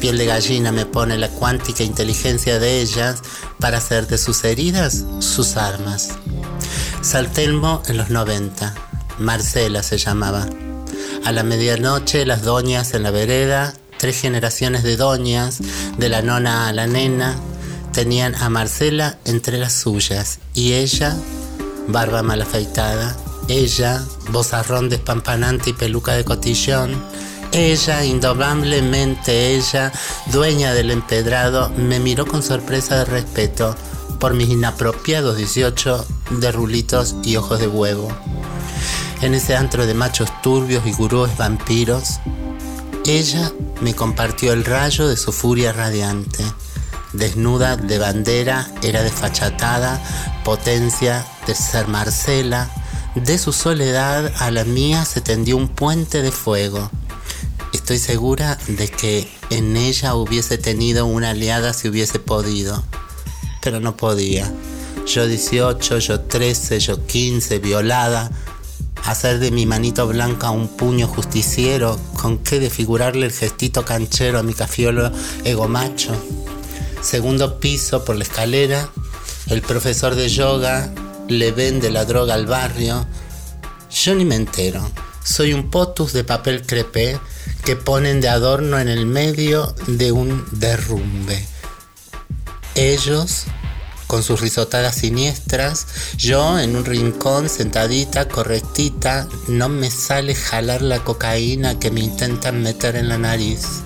Piel 0.00 0.16
de 0.16 0.26
gallina 0.26 0.70
me 0.70 0.86
pone 0.86 1.18
la 1.18 1.28
cuántica 1.28 1.82
inteligencia 1.82 2.58
de 2.58 2.80
ellas 2.80 3.22
para 3.58 3.78
hacer 3.78 4.06
de 4.06 4.16
sus 4.16 4.44
heridas 4.44 5.04
sus 5.18 5.56
armas. 5.56 6.10
Saltelmo 7.02 7.82
en 7.86 7.96
los 7.96 8.10
90. 8.10 8.74
Marcela 9.18 9.82
se 9.82 9.98
llamaba. 9.98 10.46
A 11.24 11.32
la 11.32 11.42
medianoche 11.42 12.24
las 12.26 12.42
doñas 12.42 12.94
en 12.94 13.02
la 13.02 13.10
vereda, 13.10 13.74
tres 13.98 14.20
generaciones 14.20 14.84
de 14.84 14.96
doñas, 14.96 15.58
de 15.98 16.08
la 16.08 16.22
nona 16.22 16.68
a 16.68 16.72
la 16.72 16.86
nena, 16.86 17.36
tenían 17.92 18.36
a 18.36 18.48
Marcela 18.48 19.18
entre 19.24 19.58
las 19.58 19.72
suyas 19.72 20.38
y 20.54 20.74
ella, 20.74 21.16
barba 21.88 22.22
mal 22.22 22.42
afeitada, 22.42 23.16
ella, 23.48 24.04
vozarrón 24.30 24.88
despampanante 24.88 25.70
y 25.70 25.72
peluca 25.72 26.12
de 26.12 26.24
cotillón, 26.24 27.02
ella, 27.52 28.04
indomablemente 28.04 29.54
ella, 29.54 29.92
dueña 30.26 30.72
del 30.74 30.90
empedrado, 30.90 31.70
me 31.70 31.98
miró 31.98 32.26
con 32.26 32.42
sorpresa 32.42 32.98
de 32.98 33.04
respeto 33.04 33.74
por 34.18 34.34
mis 34.34 34.48
inapropiados 34.48 35.36
18 35.36 36.06
de 36.30 36.52
rulitos 36.52 37.16
y 37.22 37.36
ojos 37.36 37.60
de 37.60 37.68
huevo. 37.68 38.08
En 39.20 39.34
ese 39.34 39.56
antro 39.56 39.86
de 39.86 39.94
machos 39.94 40.30
turbios 40.42 40.86
y 40.86 40.92
gurúes 40.92 41.36
vampiros, 41.36 42.20
ella 43.06 43.52
me 43.80 43.94
compartió 43.94 44.52
el 44.52 44.64
rayo 44.64 45.08
de 45.08 45.16
su 45.16 45.32
furia 45.32 45.72
radiante. 45.72 46.44
Desnuda 47.12 47.76
de 47.76 47.98
bandera, 47.98 48.70
era 48.82 49.02
desfachatada, 49.02 50.00
potencia 50.44 51.24
de 51.46 51.54
ser 51.54 51.88
Marcela. 51.88 52.70
De 53.14 53.38
su 53.38 53.52
soledad 53.52 54.30
a 54.38 54.50
la 54.50 54.64
mía 54.64 55.04
se 55.04 55.20
tendió 55.20 55.56
un 55.56 55.68
puente 55.68 56.22
de 56.22 56.30
fuego. 56.30 56.90
Estoy 57.72 57.98
segura 57.98 58.58
de 58.66 58.88
que 58.88 59.28
en 59.50 59.76
ella 59.76 60.14
hubiese 60.14 60.56
tenido 60.58 61.06
una 61.06 61.30
aliada 61.30 61.74
si 61.74 61.88
hubiese 61.88 62.18
podido, 62.18 62.82
pero 63.62 63.78
no 63.80 63.96
podía. 63.96 64.50
Yo 65.06 65.26
18, 65.26 65.98
yo 65.98 66.20
13, 66.20 66.80
yo 66.80 67.06
15, 67.06 67.58
violada, 67.58 68.30
hacer 69.04 69.38
de 69.38 69.50
mi 69.50 69.66
manito 69.66 70.06
blanca 70.06 70.50
un 70.50 70.68
puño 70.68 71.06
justiciero, 71.06 71.98
con 72.14 72.38
qué 72.38 72.58
desfigurarle 72.58 73.26
el 73.26 73.32
gestito 73.32 73.84
canchero 73.84 74.38
a 74.38 74.42
mi 74.42 74.54
cafiolo 74.54 75.10
egomacho. 75.44 76.12
Segundo 77.02 77.60
piso 77.60 78.04
por 78.04 78.16
la 78.16 78.24
escalera, 78.24 78.88
el 79.48 79.62
profesor 79.62 80.14
de 80.14 80.28
yoga 80.28 80.92
le 81.28 81.52
vende 81.52 81.90
la 81.90 82.04
droga 82.04 82.34
al 82.34 82.46
barrio. 82.46 83.06
Yo 83.90 84.14
ni 84.14 84.24
me 84.24 84.34
entero. 84.36 84.90
Soy 85.22 85.52
un 85.52 85.70
potus 85.70 86.12
de 86.12 86.24
papel 86.24 86.66
crepé 86.66 87.18
que 87.68 87.76
ponen 87.76 88.22
de 88.22 88.30
adorno 88.30 88.78
en 88.78 88.88
el 88.88 89.04
medio 89.04 89.74
de 89.86 90.10
un 90.10 90.42
derrumbe. 90.52 91.46
Ellos, 92.74 93.44
con 94.06 94.22
sus 94.22 94.40
risotadas 94.40 94.94
siniestras, 94.94 95.86
yo 96.16 96.58
en 96.58 96.76
un 96.76 96.86
rincón 96.86 97.50
sentadita, 97.50 98.26
correctita, 98.26 99.28
no 99.48 99.68
me 99.68 99.90
sale 99.90 100.34
jalar 100.34 100.80
la 100.80 101.04
cocaína 101.04 101.78
que 101.78 101.90
me 101.90 102.00
intentan 102.00 102.62
meter 102.62 102.96
en 102.96 103.10
la 103.10 103.18
nariz. 103.18 103.82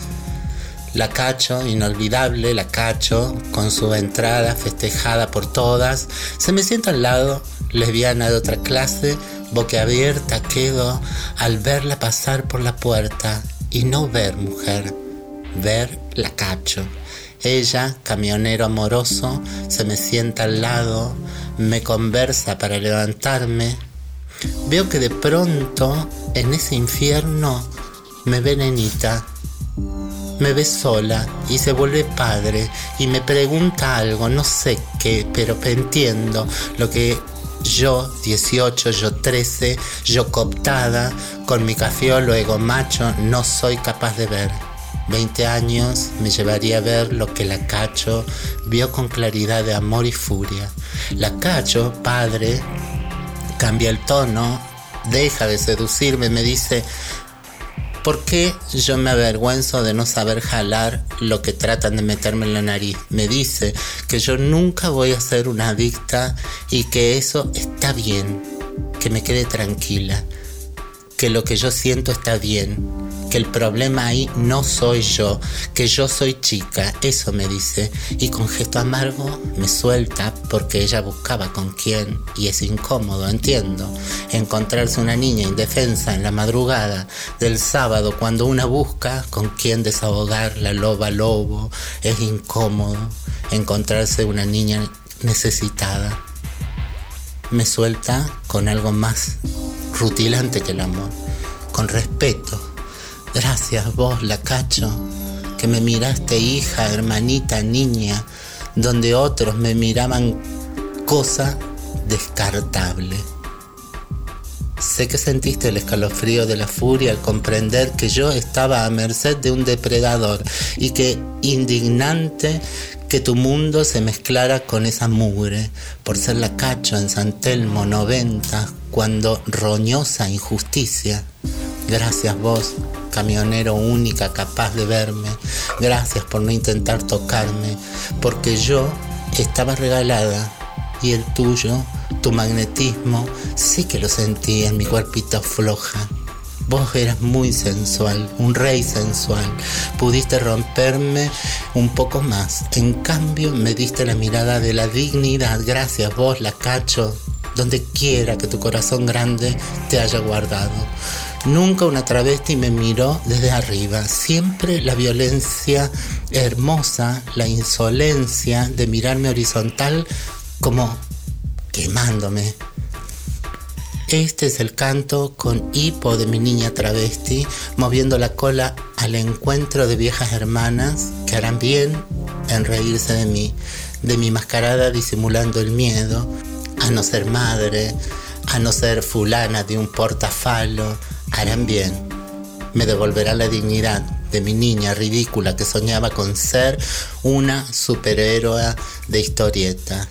La 0.95 1.09
Cacho, 1.09 1.67
inolvidable, 1.67 2.55
la 2.55 2.69
Cacho, 2.69 3.37
con 3.51 3.73
su 3.73 3.93
entrada 3.95 4.55
festejada 4.55 5.33
por 5.33 5.53
todas, 5.53 6.07
se 6.39 6.53
me 6.53 6.63
sienta 6.63 6.91
al 6.91 7.03
lado, 7.03 7.43
lesbiana 7.73 8.31
de 8.31 8.37
otra 8.37 8.59
clase, 8.59 9.19
boquiabierta 9.51 10.41
quedo 10.41 11.01
al 11.37 11.59
verla 11.59 11.99
pasar 11.99 12.47
por 12.47 12.61
la 12.61 12.77
puerta 12.77 13.43
y 13.73 13.85
no 13.85 14.09
ver 14.09 14.37
mujer, 14.37 14.95
ver 15.63 15.99
la 16.15 16.31
Cacho. 16.31 16.85
Ella, 17.43 17.97
camionero 18.03 18.67
amoroso, 18.67 19.43
se 19.69 19.85
me 19.85 19.97
sienta 19.97 20.45
al 20.45 20.61
lado, 20.61 21.15
me 21.59 21.83
conversa 21.83 22.59
para 22.59 22.79
levantarme. 22.79 23.77
Veo 24.69 24.89
que 24.89 24.99
de 24.99 25.11
pronto 25.11 26.09
en 26.35 26.55
ese 26.55 26.77
infierno 26.77 27.67
me 28.25 28.41
ve 28.41 28.57
nenita 28.57 29.25
me 30.43 30.53
ve 30.53 30.65
sola 30.65 31.25
y 31.49 31.59
se 31.59 31.73
vuelve 31.73 32.05
padre 32.05 32.69
y 32.99 33.07
me 33.07 33.21
pregunta 33.21 33.97
algo, 33.97 34.29
no 34.29 34.43
sé 34.43 34.77
qué, 34.99 35.25
pero 35.33 35.57
entiendo 35.63 36.49
lo 36.79 36.91
que 36.91 37.17
yo, 37.63 38.11
18, 38.25 38.91
yo 38.91 39.15
13, 39.15 39.79
yo 40.05 40.31
cooptada, 40.31 41.13
con 41.47 41.65
mi 41.65 41.75
cafiolo 41.75 42.35
ego 42.35 42.59
macho, 42.59 43.15
no 43.19 43.45
soy 43.45 43.77
capaz 43.77 44.17
de 44.17 44.27
ver. 44.27 44.51
20 45.09 45.47
años 45.47 46.11
me 46.21 46.31
llevaría 46.31 46.79
a 46.79 46.81
ver 46.81 47.13
lo 47.13 47.33
que 47.33 47.45
la 47.45 47.67
Cacho 47.67 48.25
vio 48.67 48.93
con 48.93 49.09
claridad 49.09 49.65
de 49.65 49.75
amor 49.75 50.07
y 50.07 50.13
furia. 50.13 50.71
La 51.17 51.39
Cacho, 51.39 51.93
padre, 52.03 52.61
cambia 53.59 53.91
el 53.91 54.05
tono, 54.05 54.61
deja 55.11 55.47
de 55.47 55.59
seducirme, 55.59 56.29
me 56.31 56.43
dice, 56.43 56.85
¿Por 58.05 58.25
qué 58.25 58.53
yo 58.75 58.99
me 58.99 59.11
avergüenzo 59.11 59.85
de 59.85 59.95
no 59.95 60.07
saber 60.07 60.41
jalar 60.41 61.05
lo 61.21 61.41
que 61.41 61.53
tratan 61.53 61.95
de 61.95 62.03
meterme 62.03 62.47
en 62.47 62.55
la 62.55 62.63
nariz? 62.63 62.97
Me 63.11 63.29
dice 63.29 63.75
que 64.09 64.19
yo 64.19 64.37
nunca 64.37 64.89
voy 64.89 65.13
a 65.13 65.21
ser 65.21 65.47
una 65.47 65.69
adicta 65.69 66.35
y 66.69 66.83
que 66.85 67.17
eso 67.17 67.53
está 67.55 67.93
bien, 67.93 68.43
que 68.99 69.09
me 69.09 69.23
quede 69.23 69.45
tranquila, 69.45 70.21
que 71.23 71.31
lo 71.31 71.45
que 71.45 71.55
yo 71.55 71.71
siento 71.71 72.11
está 72.11 72.37
bien, 72.37 72.85
que 73.31 73.39
el 73.39 73.47
problema 73.47 74.07
ahí 74.07 74.29
no 74.35 74.65
soy 74.65 75.03
yo, 75.03 75.41
que 75.73 75.87
yo 75.87 76.09
soy 76.09 76.35
chica, 76.41 76.93
eso 77.01 77.33
me 77.33 77.47
dice. 77.47 77.93
Y 78.19 78.29
con 78.31 78.49
gesto 78.49 78.81
amargo 78.81 79.41
me 79.57 79.69
suelta 79.69 80.35
porque 80.51 80.83
ella 80.83 81.01
buscaba 81.01 81.53
con 81.53 81.75
quién 81.75 82.19
y 82.35 82.49
es 82.49 82.61
incómodo, 82.63 83.29
entiendo. 83.29 83.89
Encontrarse 84.33 85.01
una 85.01 85.15
niña 85.15 85.45
indefensa 85.45 86.13
en 86.17 86.25
la 86.25 86.33
madrugada 86.33 87.07
del 87.39 87.61
sábado 87.61 88.17
cuando 88.19 88.47
una 88.47 88.65
busca 88.65 89.25
con 89.31 89.51
quién 89.51 89.85
desahogar 89.85 90.57
la 90.57 90.73
loba 90.73 91.13
lobo, 91.13 91.71
es 92.03 92.19
incómodo. 92.19 92.99
Encontrarse 93.53 94.25
una 94.25 94.45
niña 94.45 94.91
necesitada. 95.23 96.21
Me 97.53 97.65
suelta 97.65 98.29
con 98.49 98.67
algo 98.67 98.91
más 98.91 99.37
rutilante 99.99 100.61
que 100.61 100.73
el 100.73 100.81
amor, 100.81 101.11
con 101.73 101.89
respeto 101.89 102.73
Gracias 103.35 103.95
vos, 103.95 104.23
la 104.23 104.37
cacho, 104.43 104.91
que 105.57 105.67
me 105.67 105.81
miraste 105.81 106.39
hija, 106.39 106.93
hermanita, 106.93 107.63
niña, 107.63 108.23
donde 108.77 109.15
otros 109.15 109.57
me 109.57 109.75
miraban 109.75 110.39
cosa 111.07 111.57
descartable. 112.09 113.17
Sé 114.79 115.09
que 115.09 115.17
sentiste 115.17 115.69
el 115.69 115.79
escalofrío 115.79 116.45
de 116.45 116.57
la 116.57 116.67
furia 116.67 117.11
al 117.11 117.23
comprender 117.23 117.93
que 117.93 118.11
yo 118.11 118.31
estaba 118.33 118.85
a 118.85 118.91
merced 118.91 119.39
de 119.39 119.51
un 119.51 119.65
depredador 119.65 120.43
y 120.77 120.91
que 120.91 121.19
indignante 121.41 122.61
que 123.09 123.21
tu 123.21 123.35
mundo 123.35 123.85
se 123.85 124.03
mezclara 124.03 124.61
con 124.61 124.85
esa 124.85 125.09
mugre 125.09 125.71
por 126.05 126.19
ser 126.19 126.37
la 126.37 126.55
cacho 126.57 126.99
en 126.99 127.09
San 127.09 127.41
Telmo 127.41 127.87
90 127.87 128.82
cuando 128.93 129.43
roñosa 129.47 130.29
injusticia. 130.29 131.25
Gracias 131.89 132.39
vos, 132.39 132.75
camionero 133.11 133.75
única 133.75 134.33
capaz 134.33 134.71
de 134.75 134.85
verme. 134.85 135.29
Gracias 135.81 136.25
por 136.25 136.43
no 136.43 136.53
intentar 136.53 137.03
tocarme, 137.03 137.77
porque 138.21 138.57
yo 138.57 138.87
estaba 139.37 139.75
regalada 139.75 140.53
y 141.03 141.13
el 141.13 141.25
tuyo, 141.35 141.83
tu 142.21 142.31
magnetismo, 142.31 143.27
sí 143.57 143.85
que 143.85 143.99
lo 143.99 144.09
sentí 144.09 144.65
en 144.65 144.77
mi 144.77 144.85
cuerpito 144.85 145.41
floja. 145.41 145.99
Vos 146.69 146.95
eras 146.95 147.21
muy 147.21 147.53
sensual, 147.53 148.31
un 148.39 148.55
rey 148.55 148.83
sensual. 148.83 149.45
Pudiste 149.99 150.39
romperme 150.39 151.31
un 151.75 151.89
poco 151.89 152.23
más. 152.23 152.67
En 152.77 152.95
cambio, 152.95 153.53
me 153.53 153.75
diste 153.75 154.07
la 154.07 154.15
mirada 154.15 154.61
de 154.61 154.73
la 154.73 154.87
dignidad. 154.87 155.61
Gracias, 155.67 156.15
vos, 156.15 156.41
la 156.41 156.53
cacho, 156.53 157.15
donde 157.57 157.83
quiera 157.83 158.39
que 158.39 158.47
tu 158.47 158.59
corazón 158.59 159.07
grande 159.07 159.57
te 159.91 160.01
haya 160.01 160.19
guardado. 160.19 160.73
Nunca 161.45 161.87
una 161.87 162.05
travesti 162.05 162.55
me 162.55 162.71
miró 162.71 163.21
desde 163.27 163.51
arriba, 163.51 164.07
siempre 164.07 164.81
la 164.81 164.95
violencia 164.95 165.91
hermosa, 166.31 167.23
la 167.35 167.49
insolencia 167.49 168.69
de 168.69 168.87
mirarme 168.87 169.29
horizontal 169.29 170.07
como 170.61 170.97
quemándome. 171.73 172.55
Este 174.07 174.47
es 174.47 174.61
el 174.61 174.75
canto 174.75 175.35
con 175.37 175.71
hipo 175.73 176.17
de 176.17 176.27
mi 176.27 176.39
niña 176.39 176.75
travesti, 176.75 177.47
moviendo 177.77 178.19
la 178.19 178.35
cola 178.35 178.77
al 178.97 179.15
encuentro 179.15 179.89
de 179.89 179.97
viejas 179.97 180.33
hermanas 180.33 181.13
que 181.27 181.35
harán 181.35 181.59
bien 181.59 181.97
en 182.51 182.65
reírse 182.65 183.15
de 183.15 183.27
mí, 183.27 183.55
de 184.03 184.17
mi 184.17 184.31
mascarada 184.31 184.91
disimulando 184.91 185.61
el 185.61 185.71
miedo 185.71 186.29
a 186.83 186.91
no 186.91 187.05
ser 187.05 187.27
madre, 187.27 187.95
a 188.49 188.59
no 188.59 188.73
ser 188.73 189.03
fulana 189.05 189.63
de 189.63 189.79
un 189.79 189.87
portafalo, 189.87 190.99
harán 191.31 191.65
bien. 191.65 192.09
Me 192.75 192.87
devolverá 192.87 193.35
la 193.35 193.47
dignidad 193.47 194.03
de 194.33 194.41
mi 194.41 194.53
niña 194.53 194.93
ridícula 194.93 195.55
que 195.55 195.65
soñaba 195.65 196.11
con 196.11 196.37
ser 196.37 196.79
una 197.23 197.65
superhéroe 197.73 198.75
de 199.07 199.21
historieta. 199.21 200.09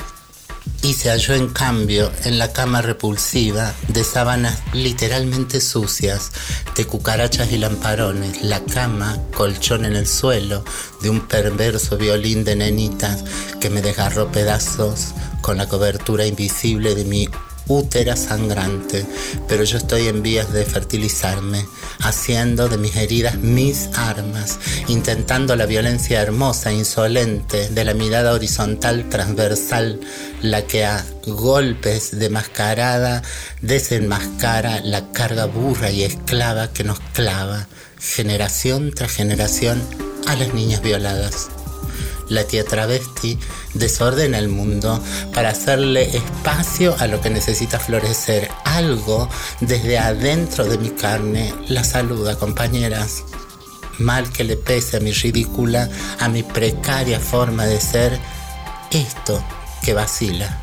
Y 0.83 0.93
se 0.93 1.09
halló 1.09 1.35
en 1.35 1.49
cambio 1.49 2.11
en 2.23 2.39
la 2.39 2.53
cama 2.53 2.81
repulsiva 2.81 3.73
de 3.87 4.03
sábanas 4.03 4.61
literalmente 4.73 5.61
sucias, 5.61 6.31
de 6.75 6.85
cucarachas 6.85 7.51
y 7.51 7.57
lamparones, 7.57 8.41
la 8.41 8.63
cama, 8.63 9.17
colchón 9.35 9.85
en 9.85 9.95
el 9.95 10.07
suelo, 10.07 10.65
de 11.01 11.09
un 11.11 11.27
perverso 11.27 11.97
violín 11.97 12.43
de 12.43 12.55
nenitas 12.55 13.23
que 13.59 13.69
me 13.69 13.81
desgarró 13.81 14.31
pedazos 14.31 15.13
con 15.41 15.57
la 15.57 15.67
cobertura 15.67 16.25
invisible 16.25 16.95
de 16.95 17.05
mi 17.05 17.29
útera 17.77 18.15
sangrante, 18.15 19.05
pero 19.47 19.63
yo 19.63 19.77
estoy 19.77 20.07
en 20.07 20.21
vías 20.21 20.51
de 20.51 20.65
fertilizarme, 20.65 21.65
haciendo 21.99 22.67
de 22.69 22.77
mis 22.77 22.95
heridas 22.95 23.37
mis 23.37 23.89
armas, 23.95 24.59
intentando 24.87 25.55
la 25.55 25.65
violencia 25.65 26.21
hermosa, 26.21 26.71
insolente, 26.71 27.69
de 27.69 27.85
la 27.85 27.93
mirada 27.93 28.33
horizontal 28.33 29.09
transversal, 29.09 29.99
la 30.41 30.63
que 30.63 30.85
a 30.85 31.05
golpes 31.25 32.19
de 32.19 32.29
mascarada 32.29 33.21
desenmascara 33.61 34.81
la 34.81 35.11
carga 35.11 35.45
burra 35.45 35.91
y 35.91 36.03
esclava 36.03 36.73
que 36.73 36.83
nos 36.83 36.99
clava, 37.13 37.67
generación 37.99 38.91
tras 38.93 39.11
generación, 39.11 39.81
a 40.27 40.35
las 40.35 40.53
niñas 40.53 40.81
violadas 40.81 41.49
la 42.31 42.45
tía 42.45 42.63
travesti 42.63 43.37
desordena 43.73 44.39
el 44.39 44.47
mundo 44.47 45.01
para 45.33 45.49
hacerle 45.49 46.15
espacio 46.15 46.95
a 46.97 47.07
lo 47.07 47.21
que 47.21 47.29
necesita 47.29 47.77
florecer. 47.77 48.49
Algo 48.63 49.29
desde 49.59 49.99
adentro 49.99 50.65
de 50.65 50.77
mi 50.77 50.91
carne 50.91 51.53
la 51.67 51.83
saluda, 51.83 52.37
compañeras. 52.37 53.23
Mal 53.99 54.31
que 54.31 54.45
le 54.45 54.55
pese 54.55 54.97
a 54.97 54.99
mi 55.01 55.11
ridícula, 55.11 55.89
a 56.19 56.29
mi 56.29 56.41
precaria 56.41 57.19
forma 57.19 57.65
de 57.65 57.79
ser, 57.79 58.17
esto 58.89 59.43
que 59.83 59.93
vacila. 59.93 60.57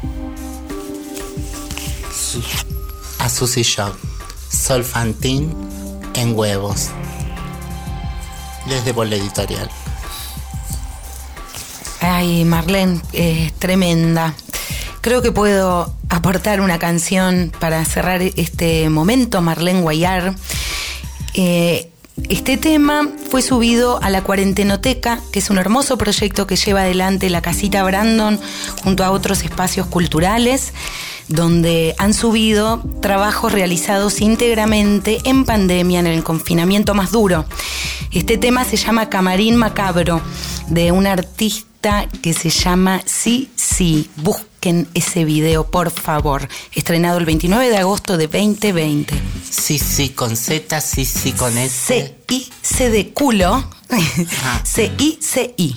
A 3.18 3.28
Susy 3.28 3.62
Shop, 3.62 3.94
Solfantín 4.50 5.54
en 6.14 6.36
huevos. 6.36 6.88
Desde 8.66 8.92
Bola 8.92 9.16
Editorial. 9.16 9.70
Ay, 12.00 12.44
Marlene, 12.44 13.00
es 13.12 13.52
tremenda. 13.54 14.34
Creo 15.00 15.22
que 15.22 15.32
puedo 15.32 15.94
aportar 16.08 16.60
una 16.60 16.78
canción 16.78 17.52
para 17.58 17.84
cerrar 17.84 18.22
este 18.22 18.88
momento, 18.88 19.40
Marlene 19.42 19.80
Guayar. 19.80 20.34
Eh, 21.34 21.90
Este 22.28 22.56
tema 22.56 23.08
fue 23.30 23.42
subido 23.42 24.02
a 24.02 24.10
la 24.10 24.22
Cuarentenoteca, 24.22 25.20
que 25.30 25.38
es 25.38 25.50
un 25.50 25.58
hermoso 25.58 25.96
proyecto 25.96 26.48
que 26.48 26.56
lleva 26.56 26.80
adelante 26.80 27.30
la 27.30 27.42
Casita 27.42 27.84
Brandon 27.84 28.40
junto 28.82 29.04
a 29.04 29.12
otros 29.12 29.44
espacios 29.44 29.86
culturales, 29.86 30.72
donde 31.28 31.94
han 31.96 32.14
subido 32.14 32.82
trabajos 33.00 33.52
realizados 33.52 34.20
íntegramente 34.20 35.18
en 35.24 35.44
pandemia, 35.44 36.00
en 36.00 36.08
el 36.08 36.24
confinamiento 36.24 36.92
más 36.92 37.12
duro. 37.12 37.44
Este 38.10 38.36
tema 38.36 38.64
se 38.64 38.76
llama 38.76 39.08
Camarín 39.08 39.54
Macabro, 39.54 40.20
de 40.66 40.90
un 40.90 41.06
artista 41.06 41.67
que 42.22 42.32
se 42.32 42.50
llama 42.50 43.02
Sí, 43.06 43.50
sí. 43.54 44.10
Busquen 44.16 44.88
ese 44.94 45.24
video, 45.24 45.70
por 45.70 45.90
favor. 45.90 46.48
Estrenado 46.74 47.18
el 47.18 47.24
29 47.24 47.68
de 47.70 47.76
agosto 47.78 48.16
de 48.16 48.26
2020. 48.26 49.14
Sí, 49.48 49.78
sí, 49.78 50.10
con 50.10 50.36
Z, 50.36 50.80
sí, 50.80 51.04
sí, 51.04 51.32
con 51.32 51.56
S. 51.56 51.86
C-I, 51.86 52.48
C 52.62 52.90
de 52.90 53.10
culo. 53.10 53.64
C-I, 54.64 55.18
C-I. 55.22 55.76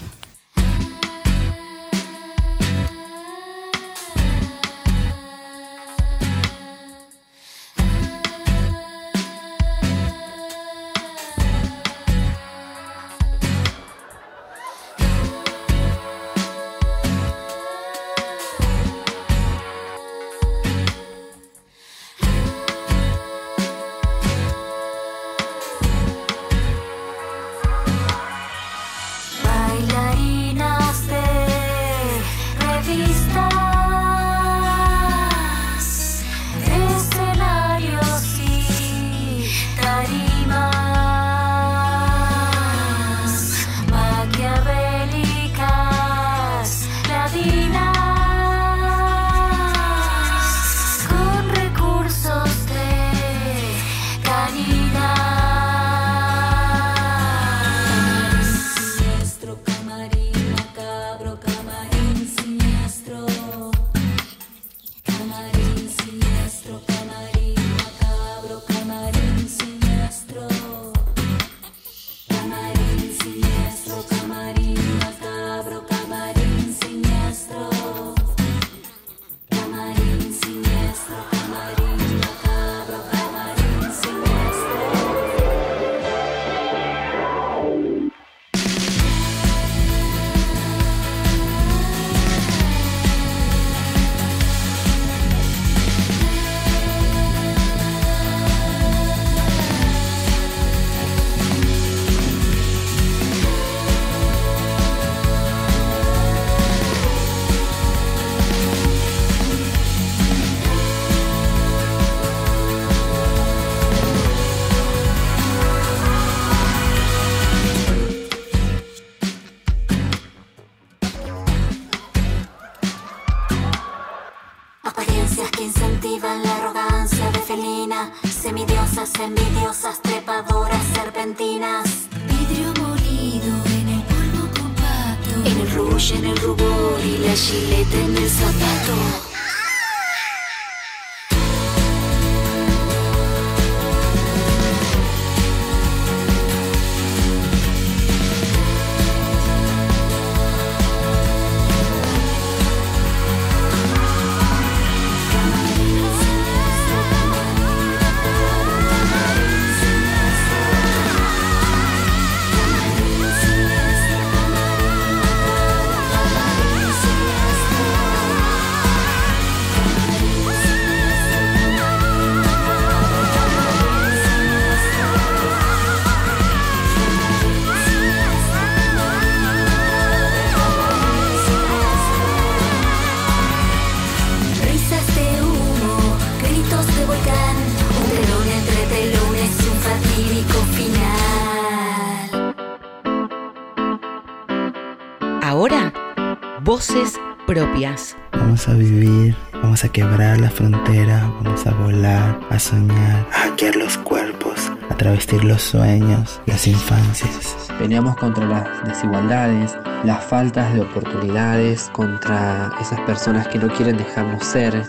Vamos 199.81 199.89
a 199.89 199.93
quebrar 199.93 200.39
la 200.39 200.49
frontera, 200.51 201.33
vamos 201.41 201.65
a 201.65 201.71
volar, 201.71 202.39
a 202.51 202.59
soñar, 202.59 203.25
a 203.31 203.49
hackear 203.49 203.75
los 203.77 203.97
cuerpos, 203.97 204.71
a 204.91 204.95
travestir 204.95 205.43
los 205.43 205.63
sueños, 205.63 206.39
las 206.45 206.67
infancias. 206.67 207.55
Peleamos 207.79 208.15
contra 208.17 208.45
las 208.45 208.83
desigualdades, 208.83 209.75
las 210.03 210.23
faltas 210.23 210.71
de 210.75 210.81
oportunidades, 210.81 211.89
contra 211.93 212.71
esas 212.79 212.99
personas 213.01 213.47
que 213.47 213.57
no 213.57 213.69
quieren 213.69 213.97
dejarnos 213.97 214.45
ser. 214.45 214.85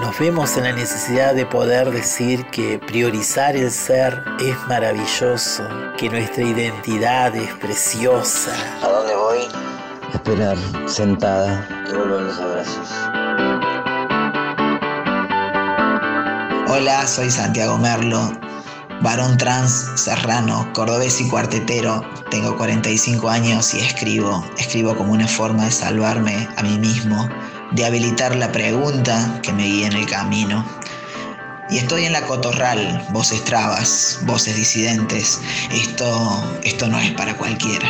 Nos 0.00 0.16
vemos 0.20 0.56
en 0.58 0.64
la 0.64 0.72
necesidad 0.72 1.34
de 1.34 1.46
poder 1.46 1.90
decir 1.90 2.46
que 2.52 2.78
priorizar 2.78 3.56
el 3.56 3.72
ser 3.72 4.22
es 4.38 4.56
maravilloso, 4.68 5.64
que 5.96 6.08
nuestra 6.08 6.44
identidad 6.44 7.34
es 7.34 7.52
preciosa. 7.54 8.52
¿A 8.80 8.86
dónde 8.86 9.16
voy? 9.16 9.38
Esperar 10.12 10.56
sentada 10.86 11.66
que 11.84 11.96
vuelvan 11.96 12.28
los 12.28 12.38
abrazos. 12.38 13.13
Hola, 16.76 17.06
soy 17.06 17.30
Santiago 17.30 17.78
Merlo, 17.78 18.32
varón 19.00 19.36
trans, 19.36 19.92
serrano, 19.94 20.68
cordobés 20.72 21.20
y 21.20 21.28
cuartetero. 21.28 22.02
Tengo 22.32 22.56
45 22.56 23.30
años 23.30 23.72
y 23.74 23.78
escribo. 23.78 24.44
Escribo 24.58 24.96
como 24.96 25.12
una 25.12 25.28
forma 25.28 25.66
de 25.66 25.70
salvarme 25.70 26.48
a 26.56 26.64
mí 26.64 26.76
mismo, 26.80 27.28
de 27.70 27.86
habilitar 27.86 28.34
la 28.34 28.50
pregunta 28.50 29.38
que 29.40 29.52
me 29.52 29.62
guía 29.62 29.86
en 29.86 29.92
el 29.92 30.06
camino. 30.06 30.66
Y 31.70 31.78
estoy 31.78 32.06
en 32.06 32.12
la 32.12 32.26
cotorral, 32.26 33.06
voces 33.10 33.44
trabas, 33.44 34.18
voces 34.22 34.56
disidentes. 34.56 35.40
Esto, 35.70 36.58
esto 36.64 36.88
no 36.88 36.98
es 36.98 37.12
para 37.12 37.36
cualquiera. 37.36 37.86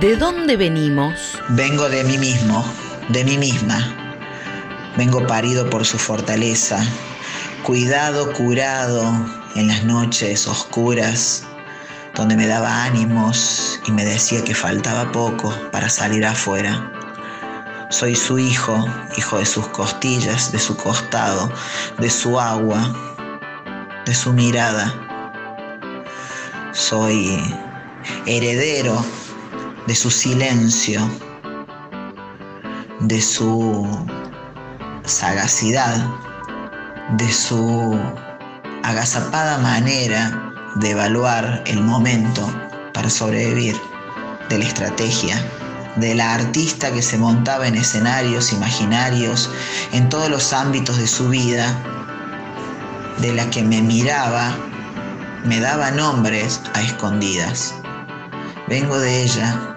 ¿De 0.00 0.14
dónde 0.16 0.56
venimos? 0.56 1.36
Vengo 1.48 1.88
de 1.88 2.04
mí 2.04 2.16
mismo, 2.16 2.64
de 3.08 3.24
mí 3.24 3.38
misma. 3.38 4.01
Vengo 4.96 5.26
parido 5.26 5.70
por 5.70 5.86
su 5.86 5.98
fortaleza, 5.98 6.84
cuidado 7.62 8.30
curado 8.34 9.02
en 9.54 9.68
las 9.68 9.84
noches 9.84 10.46
oscuras, 10.46 11.44
donde 12.14 12.36
me 12.36 12.46
daba 12.46 12.84
ánimos 12.84 13.80
y 13.86 13.92
me 13.92 14.04
decía 14.04 14.44
que 14.44 14.54
faltaba 14.54 15.10
poco 15.10 15.54
para 15.70 15.88
salir 15.88 16.26
afuera. 16.26 16.92
Soy 17.88 18.14
su 18.14 18.38
hijo, 18.38 18.84
hijo 19.16 19.38
de 19.38 19.46
sus 19.46 19.66
costillas, 19.68 20.52
de 20.52 20.58
su 20.58 20.76
costado, 20.76 21.50
de 21.98 22.10
su 22.10 22.38
agua, 22.38 22.94
de 24.04 24.14
su 24.14 24.32
mirada. 24.34 24.94
Soy 26.72 27.42
heredero 28.26 29.02
de 29.86 29.94
su 29.94 30.10
silencio, 30.10 31.00
de 33.00 33.20
su 33.20 34.06
sagacidad, 35.04 36.06
de 37.16 37.32
su 37.32 37.98
agazapada 38.82 39.58
manera 39.58 40.52
de 40.76 40.90
evaluar 40.90 41.62
el 41.66 41.82
momento 41.82 42.48
para 42.94 43.10
sobrevivir, 43.10 43.76
de 44.48 44.58
la 44.58 44.64
estrategia, 44.64 45.42
de 45.96 46.14
la 46.14 46.34
artista 46.34 46.90
que 46.92 47.02
se 47.02 47.18
montaba 47.18 47.66
en 47.66 47.76
escenarios 47.76 48.52
imaginarios 48.52 49.50
en 49.92 50.08
todos 50.08 50.30
los 50.30 50.52
ámbitos 50.52 50.96
de 50.98 51.06
su 51.06 51.28
vida, 51.28 51.74
de 53.18 53.32
la 53.32 53.48
que 53.50 53.62
me 53.62 53.82
miraba, 53.82 54.54
me 55.44 55.60
daba 55.60 55.90
nombres 55.90 56.60
a 56.74 56.82
escondidas. 56.82 57.74
Vengo 58.68 58.98
de 58.98 59.22
ella, 59.22 59.74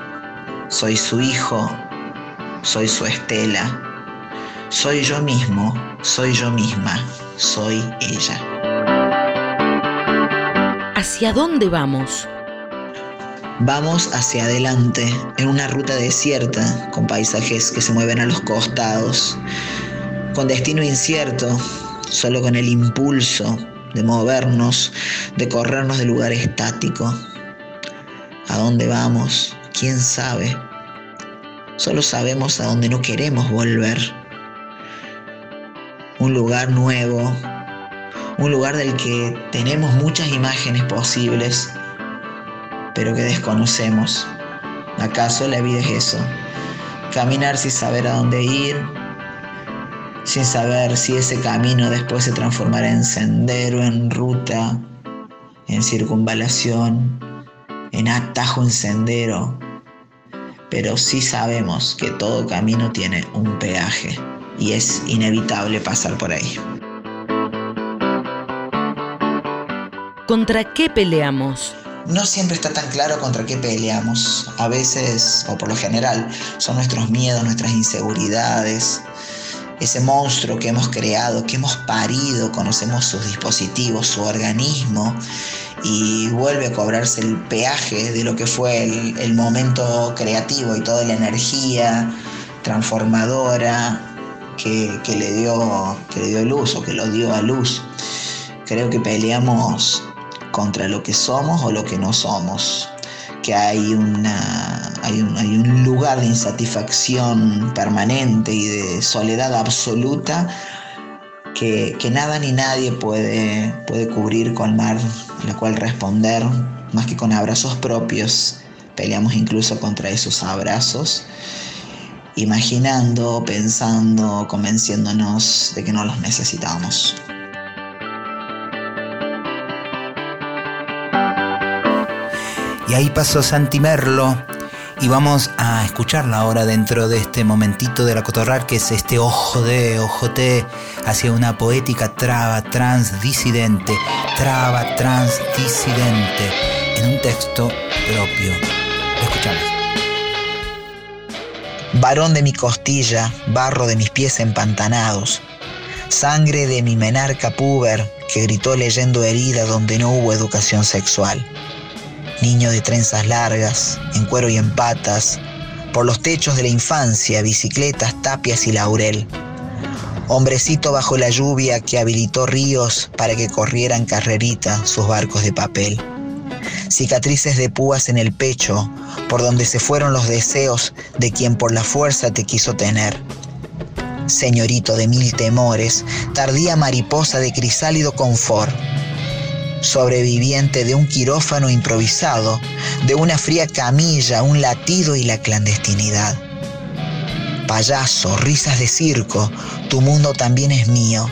soy 0.69 0.95
su 0.95 1.19
hijo, 1.19 1.69
soy 2.61 2.88
su 2.88 3.05
estela, 3.05 3.94
soy 4.76 5.03
yo 5.03 5.21
mismo, 5.21 5.73
soy 6.01 6.34
yo 6.34 6.51
misma, 6.51 7.01
soy 7.38 7.82
ella. 8.01 8.38
¿Hacia 10.95 11.32
dónde 11.32 11.69
vamos? 11.69 12.28
Vamos 13.61 14.13
hacia 14.13 14.43
adelante 14.43 15.07
en 15.38 15.47
una 15.47 15.69
ruta 15.69 15.95
desierta 15.95 16.91
con 16.91 17.07
paisajes 17.07 17.71
que 17.71 17.80
se 17.80 17.93
mueven 17.93 18.19
a 18.19 18.26
los 18.26 18.41
costados, 18.41 19.38
con 20.34 20.49
destino 20.49 20.84
incierto, 20.84 21.57
solo 22.09 22.41
con 22.41 22.57
el 22.57 22.67
impulso 22.67 23.57
de 23.93 24.03
movernos, 24.03 24.91
de 25.38 25.47
corrernos 25.47 25.99
de 25.99 26.05
lugar 26.05 26.34
estático. 26.34 27.17
¿A 28.49 28.57
dónde 28.57 28.88
vamos? 28.88 29.55
¿Quién 29.71 29.97
sabe? 29.97 30.53
Solo 31.78 32.01
sabemos 32.01 32.59
a 32.59 32.65
dónde 32.65 32.89
no 32.89 33.01
queremos 33.01 33.49
volver. 33.49 34.24
Un 36.26 36.34
lugar 36.34 36.71
nuevo, 36.71 37.32
un 38.39 38.51
lugar 38.51 38.76
del 38.76 38.95
que 38.95 39.38
tenemos 39.51 39.93
muchas 39.93 40.28
imágenes 40.30 40.82
posibles, 40.86 41.71
pero 42.95 43.13
que 43.13 43.21
desconocemos. 43.21 44.26
¿Acaso 44.97 45.47
la 45.47 45.61
vida 45.61 45.82
es 45.82 45.91
eso? 45.91 46.17
Caminar 47.13 47.59
sin 47.59 47.69
saber 47.69 48.07
a 48.07 48.15
dónde 48.15 48.41
ir, 48.41 48.76
sin 50.23 50.43
saber 50.43 50.97
si 50.97 51.15
ese 51.15 51.39
camino 51.41 51.91
después 51.91 52.23
se 52.23 52.32
transformará 52.32 52.89
en 52.89 53.03
sendero, 53.03 53.84
en 53.84 54.09
ruta, 54.09 54.80
en 55.67 55.84
circunvalación, 55.84 57.19
en 57.91 58.07
atajo, 58.07 58.63
en 58.63 58.71
sendero. 58.71 59.59
Pero 60.71 60.97
sí 60.97 61.21
sabemos 61.21 61.93
que 61.93 62.09
todo 62.09 62.47
camino 62.47 62.91
tiene 62.91 63.23
un 63.36 63.59
peaje 63.59 64.19
y 64.59 64.73
es 64.73 65.01
inevitable 65.07 65.79
pasar 65.79 66.17
por 66.17 66.31
ahí. 66.31 66.59
¿Contra 70.27 70.73
qué 70.73 70.89
peleamos? 70.89 71.75
No 72.07 72.25
siempre 72.25 72.55
está 72.55 72.71
tan 72.71 72.87
claro 72.89 73.19
contra 73.19 73.45
qué 73.45 73.57
peleamos. 73.57 74.49
A 74.57 74.67
veces, 74.67 75.45
o 75.49 75.57
por 75.57 75.69
lo 75.69 75.75
general, 75.75 76.27
son 76.57 76.75
nuestros 76.75 77.09
miedos, 77.09 77.43
nuestras 77.43 77.71
inseguridades, 77.71 79.01
ese 79.79 79.99
monstruo 79.99 80.57
que 80.57 80.69
hemos 80.69 80.89
creado, 80.89 81.45
que 81.45 81.57
hemos 81.57 81.77
parido, 81.77 82.51
conocemos 82.51 83.05
sus 83.05 83.25
dispositivos, 83.25 84.07
su 84.07 84.23
organismo, 84.23 85.15
y 85.83 86.29
vuelve 86.29 86.67
a 86.67 86.73
cobrarse 86.73 87.21
el 87.21 87.37
peaje 87.43 88.11
de 88.11 88.23
lo 88.23 88.35
que 88.35 88.47
fue 88.47 88.83
el, 88.83 89.17
el 89.19 89.33
momento 89.33 90.13
creativo 90.15 90.75
y 90.75 90.81
toda 90.81 91.03
la 91.03 91.13
energía 91.13 92.11
transformadora 92.63 94.14
que, 94.57 94.99
le 95.07 95.33
dio, 95.33 95.97
que 96.13 96.19
le 96.21 96.27
dio 96.27 96.45
luz 96.45 96.75
o 96.75 96.81
que 96.81 96.93
lo 96.93 97.09
dio 97.11 97.33
a 97.33 97.41
luz. 97.41 97.81
Creo 98.65 98.89
que 98.89 98.99
peleamos 98.99 100.01
contra 100.51 100.87
lo 100.87 101.03
que 101.03 101.13
somos 101.13 101.63
o 101.63 101.71
lo 101.71 101.83
que 101.83 101.97
no 101.97 102.13
somos, 102.13 102.89
que 103.43 103.53
hay, 103.53 103.93
una, 103.93 104.93
hay, 105.03 105.21
un, 105.21 105.37
hay 105.37 105.57
un 105.57 105.83
lugar 105.83 106.19
de 106.19 106.27
insatisfacción 106.27 107.71
permanente 107.75 108.53
y 108.53 108.65
de 108.67 109.01
soledad 109.01 109.53
absoluta 109.53 110.47
que, 111.53 111.95
que, 111.99 112.09
nada 112.09 112.39
ni 112.39 112.51
nadie 112.51 112.91
puede, 112.91 113.73
puede 113.87 114.07
cubrir, 114.07 114.53
colmar, 114.53 114.97
a 114.97 115.47
la 115.47 115.55
cual 115.55 115.75
responder, 115.75 116.43
más 116.93 117.05
que 117.05 117.15
con 117.15 117.31
abrazos 117.31 117.75
propios. 117.75 118.57
Peleamos 118.95 119.33
incluso 119.35 119.79
contra 119.79 120.09
esos 120.09 120.41
abrazos, 120.41 121.25
imaginando, 122.36 123.43
pensando, 123.45 124.47
convenciéndonos 124.47 125.73
de 125.75 125.83
que 125.83 125.93
no 125.93 126.03
los 126.05 126.19
necesitamos. 126.19 127.15
Y 132.88 132.93
ahí 132.93 133.09
pasó 133.09 133.41
Santi 133.41 133.79
Merlo. 133.79 134.38
Y 135.01 135.09
vamos 135.09 135.51
a 135.57 135.83
escucharla 135.83 136.38
ahora 136.38 136.65
dentro 136.65 137.09
de 137.09 137.17
este 137.17 137.43
momentito 137.43 138.05
de 138.05 138.15
la 138.15 138.23
cotorral, 138.23 138.65
que 138.65 138.77
es 138.77 138.91
este 138.91 139.19
ojo 139.19 139.61
de, 139.61 139.99
ojote, 139.99 140.65
hacia 141.05 141.33
una 141.33 141.57
poética 141.57 142.15
traba 142.15 142.61
trans 142.61 143.21
disidente, 143.21 143.93
traba 144.38 144.95
trans 144.95 145.41
disidente, 145.57 146.49
en 146.97 147.13
un 147.13 147.21
texto 147.21 147.67
propio. 148.07 148.53
Escuchamos. 149.21 149.74
Varón 151.95 152.33
de 152.33 152.43
mi 152.43 152.53
costilla, 152.53 153.33
barro 153.47 153.87
de 153.87 153.95
mis 153.95 154.09
pies 154.09 154.39
empantanados, 154.39 155.41
sangre 156.09 156.67
de 156.67 156.81
mi 156.81 156.95
menarca 156.95 157.51
puber 157.51 158.09
que 158.33 158.43
gritó 158.43 158.75
leyendo 158.75 159.23
herida 159.23 159.65
donde 159.65 159.97
no 159.97 160.11
hubo 160.11 160.33
educación 160.33 160.83
sexual 160.85 161.45
niño 162.41 162.71
de 162.71 162.81
trenzas 162.81 163.25
largas, 163.27 163.99
en 164.13 164.25
cuero 164.25 164.49
y 164.49 164.57
en 164.57 164.69
patas, 164.75 165.39
por 165.93 166.05
los 166.05 166.21
techos 166.21 166.55
de 166.55 166.63
la 166.63 166.69
infancia, 166.69 167.41
bicicletas, 167.41 168.21
tapias 168.21 168.67
y 168.67 168.71
laurel. 168.71 169.27
Hombrecito 170.27 170.91
bajo 170.91 171.17
la 171.17 171.29
lluvia 171.29 171.79
que 171.79 171.99
habilitó 171.99 172.45
ríos 172.45 173.09
para 173.17 173.35
que 173.35 173.47
corrieran 173.47 174.05
carrerita 174.05 174.85
sus 174.85 175.07
barcos 175.07 175.43
de 175.43 175.53
papel. 175.53 176.01
Cicatrices 176.89 177.57
de 177.57 177.70
púas 177.70 178.09
en 178.09 178.18
el 178.18 178.34
pecho, 178.34 178.89
por 179.30 179.41
donde 179.41 179.66
se 179.66 179.80
fueron 179.80 180.13
los 180.13 180.28
deseos 180.28 180.93
de 181.18 181.32
quien 181.32 181.55
por 181.55 181.72
la 181.72 181.84
fuerza 181.84 182.32
te 182.32 182.43
quiso 182.43 182.76
tener. 182.76 183.22
Señorito 184.28 184.95
de 184.95 185.07
mil 185.07 185.34
temores, 185.34 186.03
tardía 186.34 186.76
mariposa 186.76 187.39
de 187.39 187.51
crisálido 187.51 188.13
confort 188.13 188.74
sobreviviente 189.86 190.84
de 190.84 190.95
un 190.95 191.07
quirófano 191.07 191.70
improvisado, 191.70 192.59
de 193.05 193.16
una 193.16 193.38
fría 193.38 193.68
camilla, 193.68 194.43
un 194.43 194.59
latido 194.59 195.16
y 195.16 195.24
la 195.24 195.38
clandestinidad. 195.38 196.36
Payaso, 197.68 198.36
risas 198.38 198.80
de 198.80 198.88
circo, 198.88 199.51
tu 199.89 200.01
mundo 200.01 200.34
también 200.34 200.72
es 200.72 200.88
mío, 200.88 201.30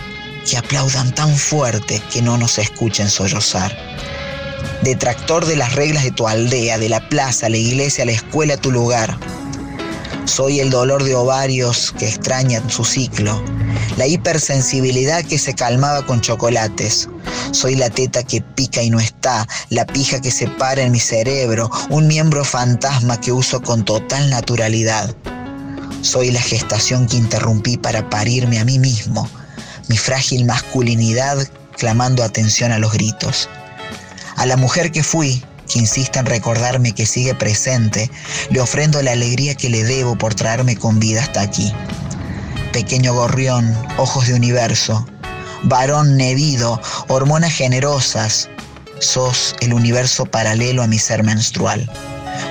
que 0.49 0.57
aplaudan 0.57 1.13
tan 1.13 1.35
fuerte 1.35 2.01
que 2.11 2.21
no 2.21 2.37
nos 2.37 2.57
escuchen 2.57 3.09
sollozar. 3.09 3.75
Detractor 4.83 5.45
de 5.45 5.55
las 5.55 5.75
reglas 5.75 6.03
de 6.03 6.11
tu 6.11 6.27
aldea, 6.27 6.77
de 6.77 6.89
la 6.89 7.07
plaza, 7.07 7.47
la 7.47 7.55
iglesia, 7.55 8.03
la 8.03 8.11
escuela, 8.11 8.57
tu 8.57 8.69
lugar. 8.69 9.17
Soy 10.25 10.59
el 10.59 10.71
dolor 10.71 11.05
de 11.05 11.15
ovarios 11.15 11.93
que 11.97 12.05
extrañan 12.05 12.69
su 12.69 12.83
ciclo, 12.83 13.41
la 13.95 14.07
hipersensibilidad 14.07 15.23
que 15.23 15.39
se 15.39 15.53
calmaba 15.53 16.05
con 16.05 16.19
chocolates. 16.19 17.07
Soy 17.51 17.75
la 17.75 17.89
teta 17.89 18.23
que 18.23 18.41
pica 18.41 18.83
y 18.83 18.89
no 18.89 18.99
está, 18.99 19.47
la 19.69 19.85
pija 19.85 20.19
que 20.19 20.31
se 20.31 20.49
para 20.49 20.81
en 20.81 20.91
mi 20.91 20.99
cerebro, 20.99 21.71
un 21.89 22.07
miembro 22.07 22.43
fantasma 22.43 23.21
que 23.21 23.31
uso 23.31 23.61
con 23.61 23.85
total 23.85 24.29
naturalidad. 24.29 25.15
Soy 26.01 26.29
la 26.31 26.41
gestación 26.41 27.07
que 27.07 27.15
interrumpí 27.15 27.77
para 27.77 28.09
parirme 28.09 28.59
a 28.59 28.65
mí 28.65 28.79
mismo, 28.79 29.29
mi 29.87 29.95
frágil 29.95 30.43
masculinidad 30.43 31.37
clamando 31.77 32.21
atención 32.21 32.73
a 32.73 32.79
los 32.79 32.91
gritos. 32.91 33.47
A 34.43 34.45
la 34.45 34.57
mujer 34.57 34.91
que 34.91 35.03
fui, 35.03 35.41
que 35.71 35.79
insiste 35.79 36.19
en 36.19 36.25
recordarme 36.25 36.91
que 36.91 37.05
sigue 37.05 37.33
presente, 37.33 38.11
le 38.49 38.59
ofrendo 38.59 39.01
la 39.01 39.13
alegría 39.13 39.55
que 39.55 39.69
le 39.69 39.85
debo 39.85 40.17
por 40.17 40.35
traerme 40.35 40.75
con 40.75 40.99
vida 40.99 41.21
hasta 41.21 41.39
aquí. 41.39 41.71
Pequeño 42.73 43.13
gorrión, 43.13 43.73
ojos 43.95 44.27
de 44.27 44.33
universo, 44.33 45.07
varón 45.63 46.17
nevido, 46.17 46.81
hormonas 47.07 47.53
generosas. 47.53 48.49
Sos 48.99 49.55
el 49.61 49.73
universo 49.73 50.25
paralelo 50.25 50.83
a 50.83 50.87
mi 50.87 50.99
ser 50.99 51.23
menstrual. 51.23 51.89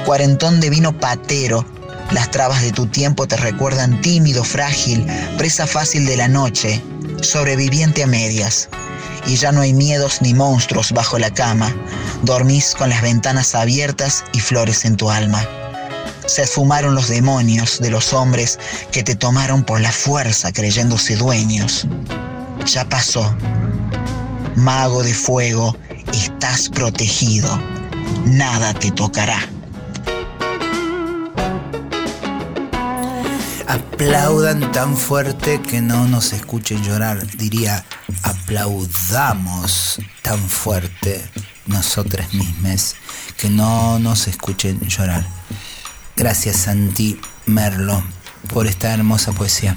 Cuarentón 0.06 0.60
de 0.60 0.70
vino 0.70 0.98
patero. 0.98 1.66
Las 2.10 2.30
trabas 2.30 2.62
de 2.62 2.72
tu 2.72 2.86
tiempo 2.86 3.28
te 3.28 3.36
recuerdan 3.36 4.00
tímido, 4.00 4.44
frágil, 4.44 5.06
presa 5.36 5.66
fácil 5.66 6.06
de 6.06 6.16
la 6.16 6.28
noche, 6.28 6.82
sobreviviente 7.22 8.02
a 8.02 8.06
medias. 8.06 8.68
Y 9.26 9.36
ya 9.36 9.52
no 9.52 9.60
hay 9.60 9.72
miedos 9.72 10.20
ni 10.20 10.34
monstruos 10.34 10.92
bajo 10.92 11.18
la 11.18 11.30
cama. 11.30 11.74
Dormís 12.22 12.74
con 12.76 12.90
las 12.90 13.02
ventanas 13.02 13.54
abiertas 13.54 14.24
y 14.32 14.40
flores 14.40 14.84
en 14.84 14.96
tu 14.96 15.10
alma. 15.10 15.46
Se 16.26 16.42
esfumaron 16.42 16.94
los 16.94 17.08
demonios 17.08 17.80
de 17.80 17.90
los 17.90 18.12
hombres 18.12 18.58
que 18.90 19.02
te 19.02 19.14
tomaron 19.14 19.64
por 19.64 19.80
la 19.80 19.92
fuerza 19.92 20.52
creyéndose 20.52 21.16
dueños. 21.16 21.86
Ya 22.66 22.84
pasó. 22.88 23.34
Mago 24.56 25.02
de 25.02 25.14
fuego, 25.14 25.76
estás 26.12 26.68
protegido. 26.68 27.60
Nada 28.24 28.74
te 28.74 28.90
tocará. 28.90 29.51
Aplaudan 33.72 34.70
tan 34.70 34.98
fuerte 34.98 35.62
que 35.62 35.80
no 35.80 36.06
nos 36.06 36.34
escuchen 36.34 36.84
llorar. 36.84 37.26
Diría, 37.38 37.82
aplaudamos 38.22 39.98
tan 40.20 40.38
fuerte 40.46 41.24
nosotras 41.64 42.34
mismas 42.34 42.96
que 43.38 43.48
no 43.48 43.98
nos 43.98 44.28
escuchen 44.28 44.78
llorar. 44.80 45.26
Gracias 46.16 46.56
Santi 46.56 47.18
Merlo 47.46 48.04
por 48.52 48.66
esta 48.66 48.92
hermosa 48.92 49.32
poesía. 49.32 49.74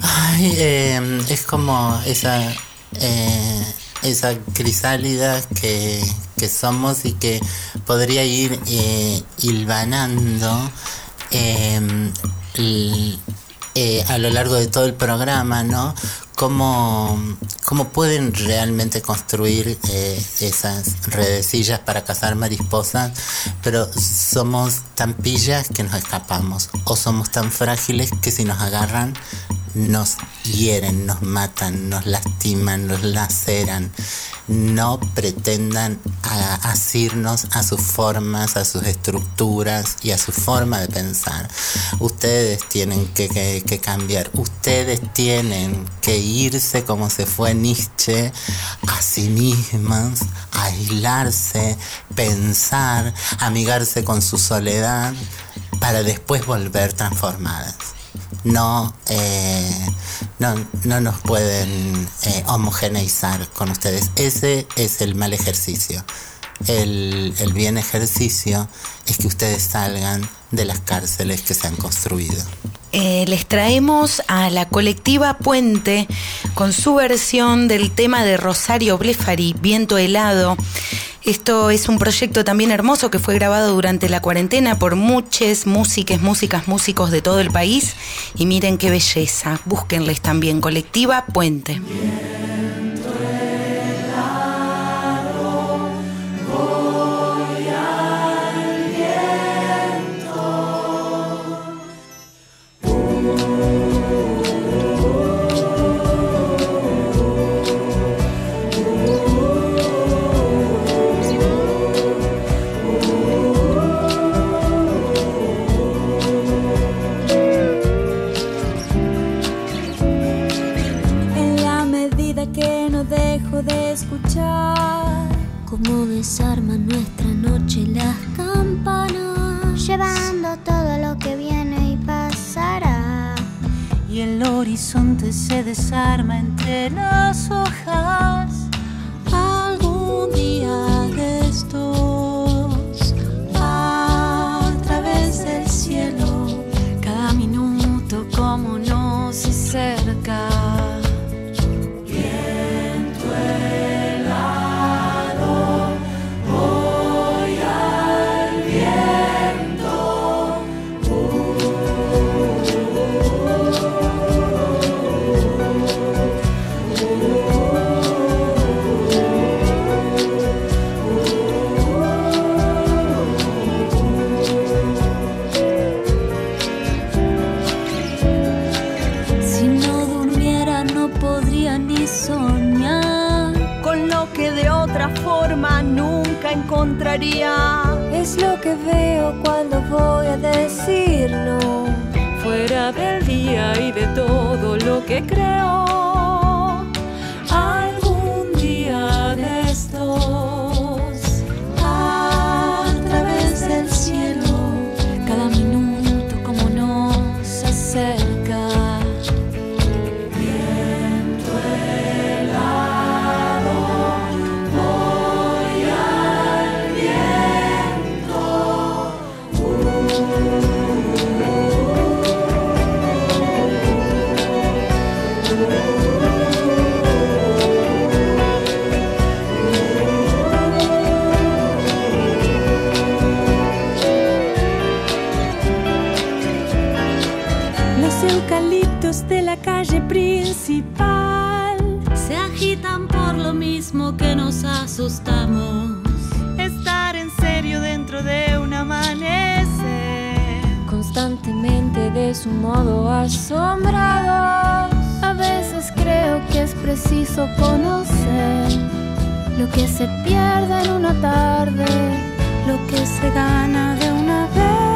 Ay, 0.00 0.54
eh, 0.56 1.20
es 1.28 1.42
como 1.42 2.00
esa, 2.06 2.50
eh, 2.94 3.74
esa 4.04 4.38
crisálida 4.54 5.42
que, 5.60 6.02
que 6.38 6.48
somos 6.48 7.04
y 7.04 7.12
que 7.12 7.42
podría 7.84 8.24
ir 8.24 8.58
eh, 8.68 9.22
hilvanando 9.42 10.72
l- 12.54 13.18
eh, 13.74 14.04
a 14.08 14.16
lo 14.18 14.30
largo 14.30 14.54
de 14.54 14.68
todo 14.68 14.86
el 14.86 14.94
programa, 14.94 15.62
¿no? 15.62 15.94
Cómo, 16.36 17.18
cómo 17.64 17.88
pueden 17.88 18.34
realmente 18.34 19.00
construir 19.00 19.78
eh, 19.88 20.22
esas 20.40 21.06
redecillas 21.06 21.80
para 21.80 22.04
cazar 22.04 22.34
mariposas, 22.34 23.10
pero 23.62 23.88
somos 23.98 24.82
tan 24.94 25.14
pillas 25.14 25.68
que 25.74 25.82
nos 25.82 25.94
escapamos, 25.94 26.68
o 26.84 26.94
somos 26.94 27.30
tan 27.30 27.50
frágiles 27.50 28.10
que 28.20 28.30
si 28.30 28.44
nos 28.44 28.60
agarran 28.60 29.14
nos 29.74 30.16
hieren, 30.44 31.04
nos 31.04 31.20
matan, 31.20 31.90
nos 31.90 32.06
lastiman, 32.06 32.86
nos 32.86 33.02
laceran. 33.02 33.92
No 34.48 34.98
pretendan 35.14 35.98
a- 36.22 36.54
asirnos 36.70 37.46
a 37.52 37.62
sus 37.62 37.82
formas, 37.82 38.56
a 38.56 38.64
sus 38.64 38.84
estructuras 38.84 39.96
y 40.02 40.12
a 40.12 40.18
su 40.18 40.32
forma 40.32 40.78
de 40.80 40.88
pensar. 40.88 41.46
Ustedes 41.98 42.66
tienen 42.70 43.06
que, 43.08 43.28
que- 43.28 43.62
que 43.66 43.78
cambiar, 43.78 44.30
ustedes 44.32 45.00
tienen 45.12 45.84
que 46.00 46.16
irse 46.26 46.84
como 46.84 47.10
se 47.10 47.26
fue 47.26 47.54
Nietzsche 47.54 48.32
a 48.86 49.02
sí 49.02 49.28
mismas, 49.28 50.20
aislarse, 50.52 51.76
pensar, 52.14 53.12
amigarse 53.38 54.04
con 54.04 54.22
su 54.22 54.38
soledad 54.38 55.14
para 55.80 56.02
después 56.02 56.46
volver 56.46 56.92
transformadas 56.92 57.96
no, 58.44 58.94
eh, 59.08 59.86
no, 60.38 60.54
no 60.84 61.00
nos 61.00 61.20
pueden 61.20 62.08
eh, 62.22 62.44
homogeneizar 62.46 63.48
con 63.50 63.70
ustedes. 63.70 64.10
Ese 64.16 64.66
es 64.76 65.00
el 65.00 65.14
mal 65.14 65.32
ejercicio. 65.32 66.04
El, 66.66 67.34
el 67.38 67.52
bien 67.52 67.76
ejercicio 67.76 68.68
es 69.06 69.18
que 69.18 69.26
ustedes 69.26 69.62
salgan 69.62 70.28
de 70.52 70.64
las 70.64 70.80
cárceles 70.80 71.42
que 71.42 71.54
se 71.54 71.66
han 71.66 71.76
construido. 71.76 72.42
Eh, 72.98 73.26
les 73.28 73.44
traemos 73.44 74.22
a 74.26 74.48
la 74.48 74.70
colectiva 74.70 75.36
Puente 75.36 76.08
con 76.54 76.72
su 76.72 76.94
versión 76.94 77.68
del 77.68 77.90
tema 77.90 78.24
de 78.24 78.38
Rosario 78.38 78.96
Blefari, 78.96 79.54
Viento 79.60 79.98
helado. 79.98 80.56
Esto 81.22 81.68
es 81.68 81.90
un 81.90 81.98
proyecto 81.98 82.42
también 82.42 82.70
hermoso 82.70 83.10
que 83.10 83.18
fue 83.18 83.34
grabado 83.34 83.74
durante 83.74 84.08
la 84.08 84.22
cuarentena 84.22 84.78
por 84.78 84.96
muchas 84.96 85.66
músicas, 85.66 86.22
músicas, 86.22 86.68
músicos 86.68 87.10
de 87.10 87.20
todo 87.20 87.40
el 87.40 87.50
país. 87.50 87.96
Y 88.34 88.46
miren 88.46 88.78
qué 88.78 88.88
belleza. 88.88 89.60
Búsquenles 89.66 90.22
también, 90.22 90.62
colectiva 90.62 91.26
Puente. 91.26 91.82
Horizonte 134.76 135.32
se 135.32 135.64
desarma 135.64 136.38
entre 136.38 136.90
las 136.90 137.50
hojas. 137.50 138.55
Encontraría. 186.96 187.82
es 188.12 188.40
lo 188.40 188.58
que 188.60 188.74
veo 188.74 189.34
cuando 189.44 189.80
voy 189.82 190.26
a 190.26 190.36
decirlo 190.36 191.58
Fuera 192.42 192.92
del 192.92 193.26
día 193.26 193.72
y 193.78 193.92
de 193.92 194.06
todo 194.14 194.76
lo 194.78 195.04
que 195.04 195.22
creo. 195.26 196.15
Asustamos. 244.96 245.90
Estar 246.56 247.16
en 247.16 247.30
serio 247.30 247.82
dentro 247.82 248.22
de 248.22 248.58
un 248.58 248.72
amanecer. 248.72 249.68
Constantemente 250.88 252.10
de 252.12 252.34
su 252.34 252.48
modo 252.48 253.06
asombrados. 253.10 254.94
A 255.22 255.34
veces 255.34 255.92
creo 255.94 256.40
que 256.50 256.62
es 256.62 256.74
preciso 256.76 257.46
conocer 257.58 258.72
lo 259.58 259.68
que 259.68 259.86
se 259.86 260.06
pierde 260.24 260.84
en 260.84 260.90
una 260.92 261.12
tarde, 261.20 261.84
lo 262.66 262.78
que 262.86 263.04
se 263.04 263.30
gana 263.32 263.96
de 263.96 264.12
una 264.12 264.46
vez. 264.46 264.95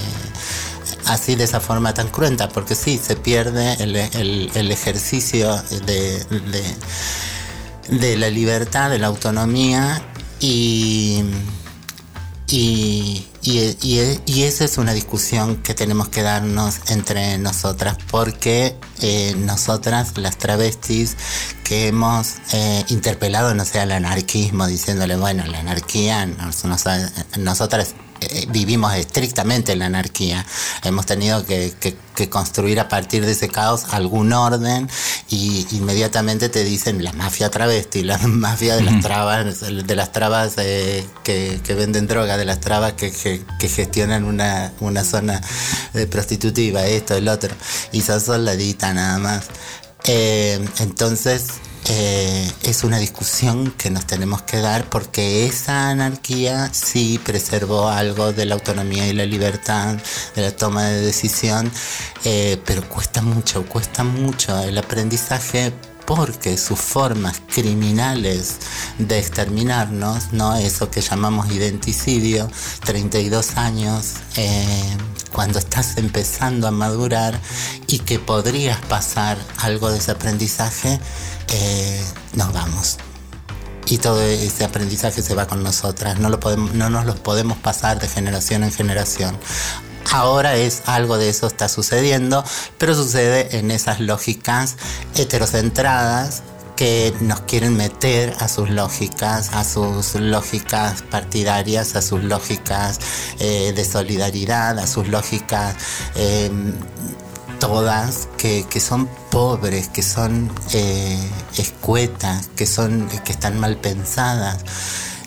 así 1.06 1.36
de 1.36 1.44
esa 1.44 1.60
forma 1.60 1.94
tan 1.94 2.08
cruenta, 2.08 2.50
porque 2.50 2.74
sí, 2.74 2.98
se 2.98 3.16
pierde 3.16 3.74
el, 3.84 4.72
ejercicio 4.72 5.62
de 5.86 6.26
la 8.18 8.30
libertad, 8.32 8.90
de 8.90 8.98
la 8.98 9.08
autonomía 9.08 10.02
y, 10.40 11.24
y, 12.48 13.26
y- 13.42 13.76
y- 13.82 14.20
y 14.26 14.44
esa 14.44 14.66
es 14.66 14.78
una 14.78 14.94
discusión 14.94 15.58
que 15.64 15.74
tenemos 15.74 16.10
que 16.10 16.22
darnos 16.22 16.76
entre 16.90 17.38
nosotras, 17.38 17.98
porque 18.12 18.76
eh, 19.02 19.36
nosotras, 19.38 20.18
las 20.18 20.38
travestis, 20.38 21.18
que 21.64 21.88
hemos 21.88 22.36
eh, 22.54 22.84
interpelado, 22.90 23.54
no 23.56 23.66
sé, 23.66 23.80
al 23.80 23.92
anarquismo, 23.92 24.68
diciéndole, 24.68 25.16
bueno, 25.18 25.46
la 25.48 25.60
anarquía, 25.60 26.26
nos- 26.28 26.64
nos- 26.66 26.84
nosotras 27.38 27.96
eh, 28.22 28.46
vivimos 28.50 28.94
estrictamente 28.96 29.74
en 29.74 29.80
la 29.80 29.86
anarquía. 29.88 30.46
Hemos 30.84 31.06
tenido 31.06 31.46
que, 31.46 31.74
que- 31.80 31.96
que 32.16 32.30
construir 32.30 32.80
a 32.80 32.88
partir 32.88 33.26
de 33.26 33.34
ese 33.34 33.50
caos 33.50 33.88
algún 33.92 34.32
orden 34.32 34.88
y 35.28 35.68
inmediatamente 35.72 36.48
te 36.48 36.64
dicen 36.64 37.04
la 37.04 37.12
mafia 37.12 37.52
travesti, 37.52 38.04
la 38.04 38.18
mafia 38.28 38.78
de 38.78 38.84
las 38.84 39.02
trabas, 39.02 39.60
de 39.60 39.96
las 39.98 40.14
trabas 40.14 40.54
eh, 40.58 41.06
que, 41.26 41.60
que 41.62 41.74
venden 41.74 42.08
droga, 42.08 42.38
de 42.38 42.46
las 42.46 42.62
trabas 42.62 42.94
que, 42.94 43.12
gestionan 43.60 44.24
una, 44.24 44.72
una 44.80 45.04
zona 45.04 45.42
eh, 45.94 46.08
prostitutiva, 46.08 46.86
esto, 46.88 47.16
el 47.16 47.28
otro, 47.28 47.54
y 47.92 48.02
son 48.02 48.22
soldaditas 48.22 48.96
nada 48.96 49.20
más. 49.20 49.44
Entonces, 50.80 51.46
eh, 51.88 52.52
es 52.64 52.84
una 52.84 52.98
discusión 52.98 53.72
que 53.72 53.92
nos 53.92 54.06
tenemos 54.08 54.42
que 54.42 54.58
dar 54.60 54.90
porque 54.90 55.46
esa 55.46 55.90
anarquía 55.90 56.70
sí 56.74 57.20
preservó 57.24 57.90
algo 57.90 58.34
de 58.34 58.46
la 58.46 58.56
autonomía 58.56 59.08
y 59.08 59.14
la 59.14 59.26
libertad, 59.26 59.96
de 60.36 60.42
la 60.42 60.56
toma 60.56 60.86
de 60.86 61.02
decisión, 61.02 61.72
eh, 62.24 62.60
pero 62.66 62.88
cuesta 62.90 63.22
mucho, 63.22 63.66
cuesta 63.66 64.04
mucho 64.04 64.60
el 64.62 64.78
aprendizaje 64.78 65.74
porque 66.06 66.58
sus 66.58 66.80
formas 66.80 67.42
criminales 67.54 68.58
de 68.98 69.20
exterminarnos, 69.20 70.34
¿no? 70.34 70.56
eso 70.56 70.90
que 70.90 71.02
llamamos 71.02 71.52
identicidio, 71.52 72.50
32 72.84 73.58
años, 73.58 74.14
eh, 74.38 74.98
cuando 75.36 75.60
estás 75.60 75.98
empezando 75.98 76.66
a 76.66 76.72
madurar 76.72 77.38
y 77.88 78.00
que 78.00 78.20
podrías 78.20 78.80
pasar 78.86 79.38
algo 79.58 79.92
de 79.92 79.98
ese 79.98 80.12
aprendizaje, 80.12 80.98
eh, 81.50 82.02
nos 82.36 82.54
vamos. 82.54 82.98
Y 83.86 83.98
todo 83.98 84.22
ese 84.22 84.64
aprendizaje 84.64 85.22
se 85.22 85.36
va 85.36 85.46
con 85.46 85.62
nosotras, 85.62 86.20
no, 86.20 86.30
lo 86.30 86.40
podemos, 86.40 86.74
no 86.74 86.90
nos 86.90 87.06
lo 87.06 87.16
podemos 87.16 87.58
pasar 87.58 88.00
de 88.00 88.08
generación 88.08 88.64
en 88.64 88.72
generación. 88.72 89.38
Ahora 90.10 90.56
es 90.56 90.84
algo 90.86 91.18
de 91.18 91.28
eso 91.28 91.48
está 91.48 91.68
sucediendo, 91.68 92.46
pero 92.78 92.96
sucede 92.96 93.58
en 93.58 93.72
esas 93.72 94.00
lógicas 94.00 94.78
heterocentradas 95.16 96.44
que 96.76 97.14
nos 97.22 97.42
quieren 97.42 97.76
meter 97.76 98.36
a 98.40 98.48
sus 98.48 98.70
lógicas, 98.70 99.54
a 99.54 99.64
sus 99.64 100.16
lógicas 100.16 101.02
partidarias, 101.04 101.96
a 101.96 102.02
sus 102.02 102.24
lógicas 102.24 103.00
eh, 103.40 103.74
de 103.76 103.86
solidaridad, 103.86 104.78
a 104.80 104.88
sus 104.88 105.08
lógicas 105.08 105.76
eh, 106.16 106.52
todas 107.60 108.28
que, 108.38 108.66
que 108.70 108.80
son 108.80 109.08
pobres, 109.32 109.90
que 109.90 110.04
son 110.04 110.52
eh, 110.74 111.20
escuetas, 111.58 112.50
que 112.56 112.66
son 112.66 113.08
que 113.24 113.32
están 113.32 113.60
mal 113.60 113.78
pensadas. 113.78 114.64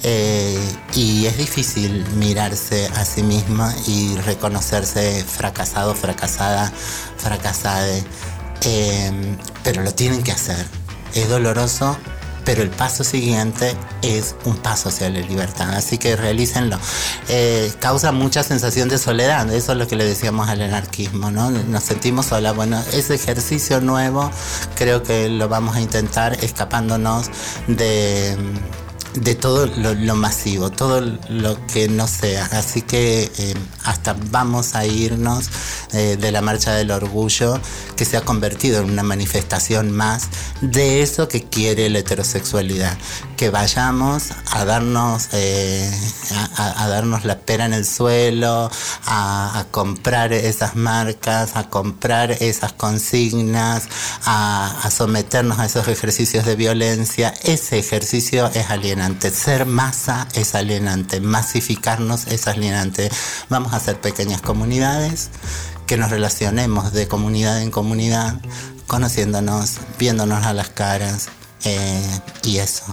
Eh, 0.04 0.58
y 0.94 1.26
es 1.26 1.36
difícil 1.36 2.06
mirarse 2.16 2.86
a 2.94 3.04
sí 3.04 3.22
misma 3.22 3.74
y 3.86 4.16
reconocerse 4.18 5.24
fracasado, 5.24 5.94
fracasada, 5.94 6.72
fracasada. 7.16 7.98
Eh, 8.62 9.36
pero 9.64 9.82
lo 9.82 9.92
tienen 9.92 10.22
que 10.22 10.32
hacer. 10.32 10.66
Es 11.14 11.28
doloroso, 11.28 11.96
pero 12.44 12.62
el 12.62 12.70
paso 12.70 13.04
siguiente 13.04 13.76
es 14.02 14.34
un 14.44 14.56
paso 14.56 14.88
hacia 14.88 15.10
la 15.10 15.20
libertad. 15.20 15.74
Así 15.74 15.98
que 15.98 16.16
realícenlo. 16.16 16.78
Eh, 17.28 17.72
causa 17.80 18.10
mucha 18.12 18.42
sensación 18.42 18.88
de 18.88 18.98
soledad, 18.98 19.52
eso 19.52 19.72
es 19.72 19.78
lo 19.78 19.86
que 19.86 19.96
le 19.96 20.04
decíamos 20.04 20.48
al 20.48 20.62
anarquismo, 20.62 21.30
¿no? 21.30 21.50
Nos 21.50 21.84
sentimos 21.84 22.26
solas. 22.26 22.56
Bueno, 22.56 22.82
ese 22.92 23.14
ejercicio 23.16 23.80
nuevo 23.80 24.30
creo 24.76 25.02
que 25.02 25.28
lo 25.28 25.48
vamos 25.48 25.76
a 25.76 25.80
intentar 25.80 26.42
escapándonos 26.42 27.30
de 27.66 28.36
de 29.14 29.34
todo 29.34 29.66
lo, 29.66 30.14
masivo, 30.14 30.70
todo 30.70 31.00
lo 31.28 31.66
que 31.66 31.88
no 31.88 32.06
sea. 32.06 32.46
Así 32.52 32.82
que 32.82 33.30
eh, 33.38 33.54
hasta 33.88 34.14
vamos 34.30 34.74
a 34.74 34.84
irnos 34.86 35.48
eh, 35.92 36.16
de 36.20 36.32
la 36.32 36.42
marcha 36.42 36.74
del 36.74 36.90
orgullo 36.90 37.58
que 37.96 38.04
se 38.04 38.16
ha 38.16 38.20
convertido 38.20 38.80
en 38.80 38.90
una 38.90 39.02
manifestación 39.02 39.90
más 39.90 40.28
de 40.60 41.02
eso 41.02 41.28
que 41.28 41.44
quiere 41.44 41.88
la 41.88 42.00
heterosexualidad. 42.00 42.96
Que 43.36 43.50
vayamos 43.50 44.24
a 44.50 44.64
darnos, 44.64 45.28
eh, 45.32 45.90
a, 46.56 46.88
darnos 46.88 47.24
la 47.24 47.38
pera 47.38 47.64
en 47.64 47.72
el 47.72 47.86
suelo, 47.86 48.70
a, 49.06 49.58
a 49.58 49.64
comprar 49.70 50.32
esas 50.32 50.76
marcas, 50.76 51.56
a 51.56 51.70
comprar 51.70 52.32
esas 52.32 52.72
consignas, 52.72 53.84
a, 54.24 54.80
a 54.82 54.90
someternos 54.90 55.58
a 55.58 55.66
esos 55.66 55.88
ejercicios 55.88 56.44
de 56.44 56.56
violencia. 56.56 57.32
Ese 57.42 57.78
ejercicio 57.78 58.50
es 58.54 58.70
alienante. 58.70 59.30
Ser 59.30 59.66
masa 59.66 60.28
es 60.34 60.54
alienante. 60.54 61.20
Masificarnos 61.20 62.26
es 62.26 62.46
alienante. 62.48 63.10
Vamos 63.48 63.72
a 63.72 63.77
hacer 63.78 64.00
pequeñas 64.00 64.40
comunidades 64.40 65.30
que 65.86 65.96
nos 65.96 66.10
relacionemos 66.10 66.92
de 66.92 67.08
comunidad 67.08 67.62
en 67.62 67.70
comunidad, 67.70 68.38
conociéndonos, 68.86 69.78
viéndonos 69.98 70.44
a 70.44 70.52
las 70.52 70.68
caras 70.68 71.28
eh, 71.64 72.20
y 72.44 72.58
eso. 72.58 72.84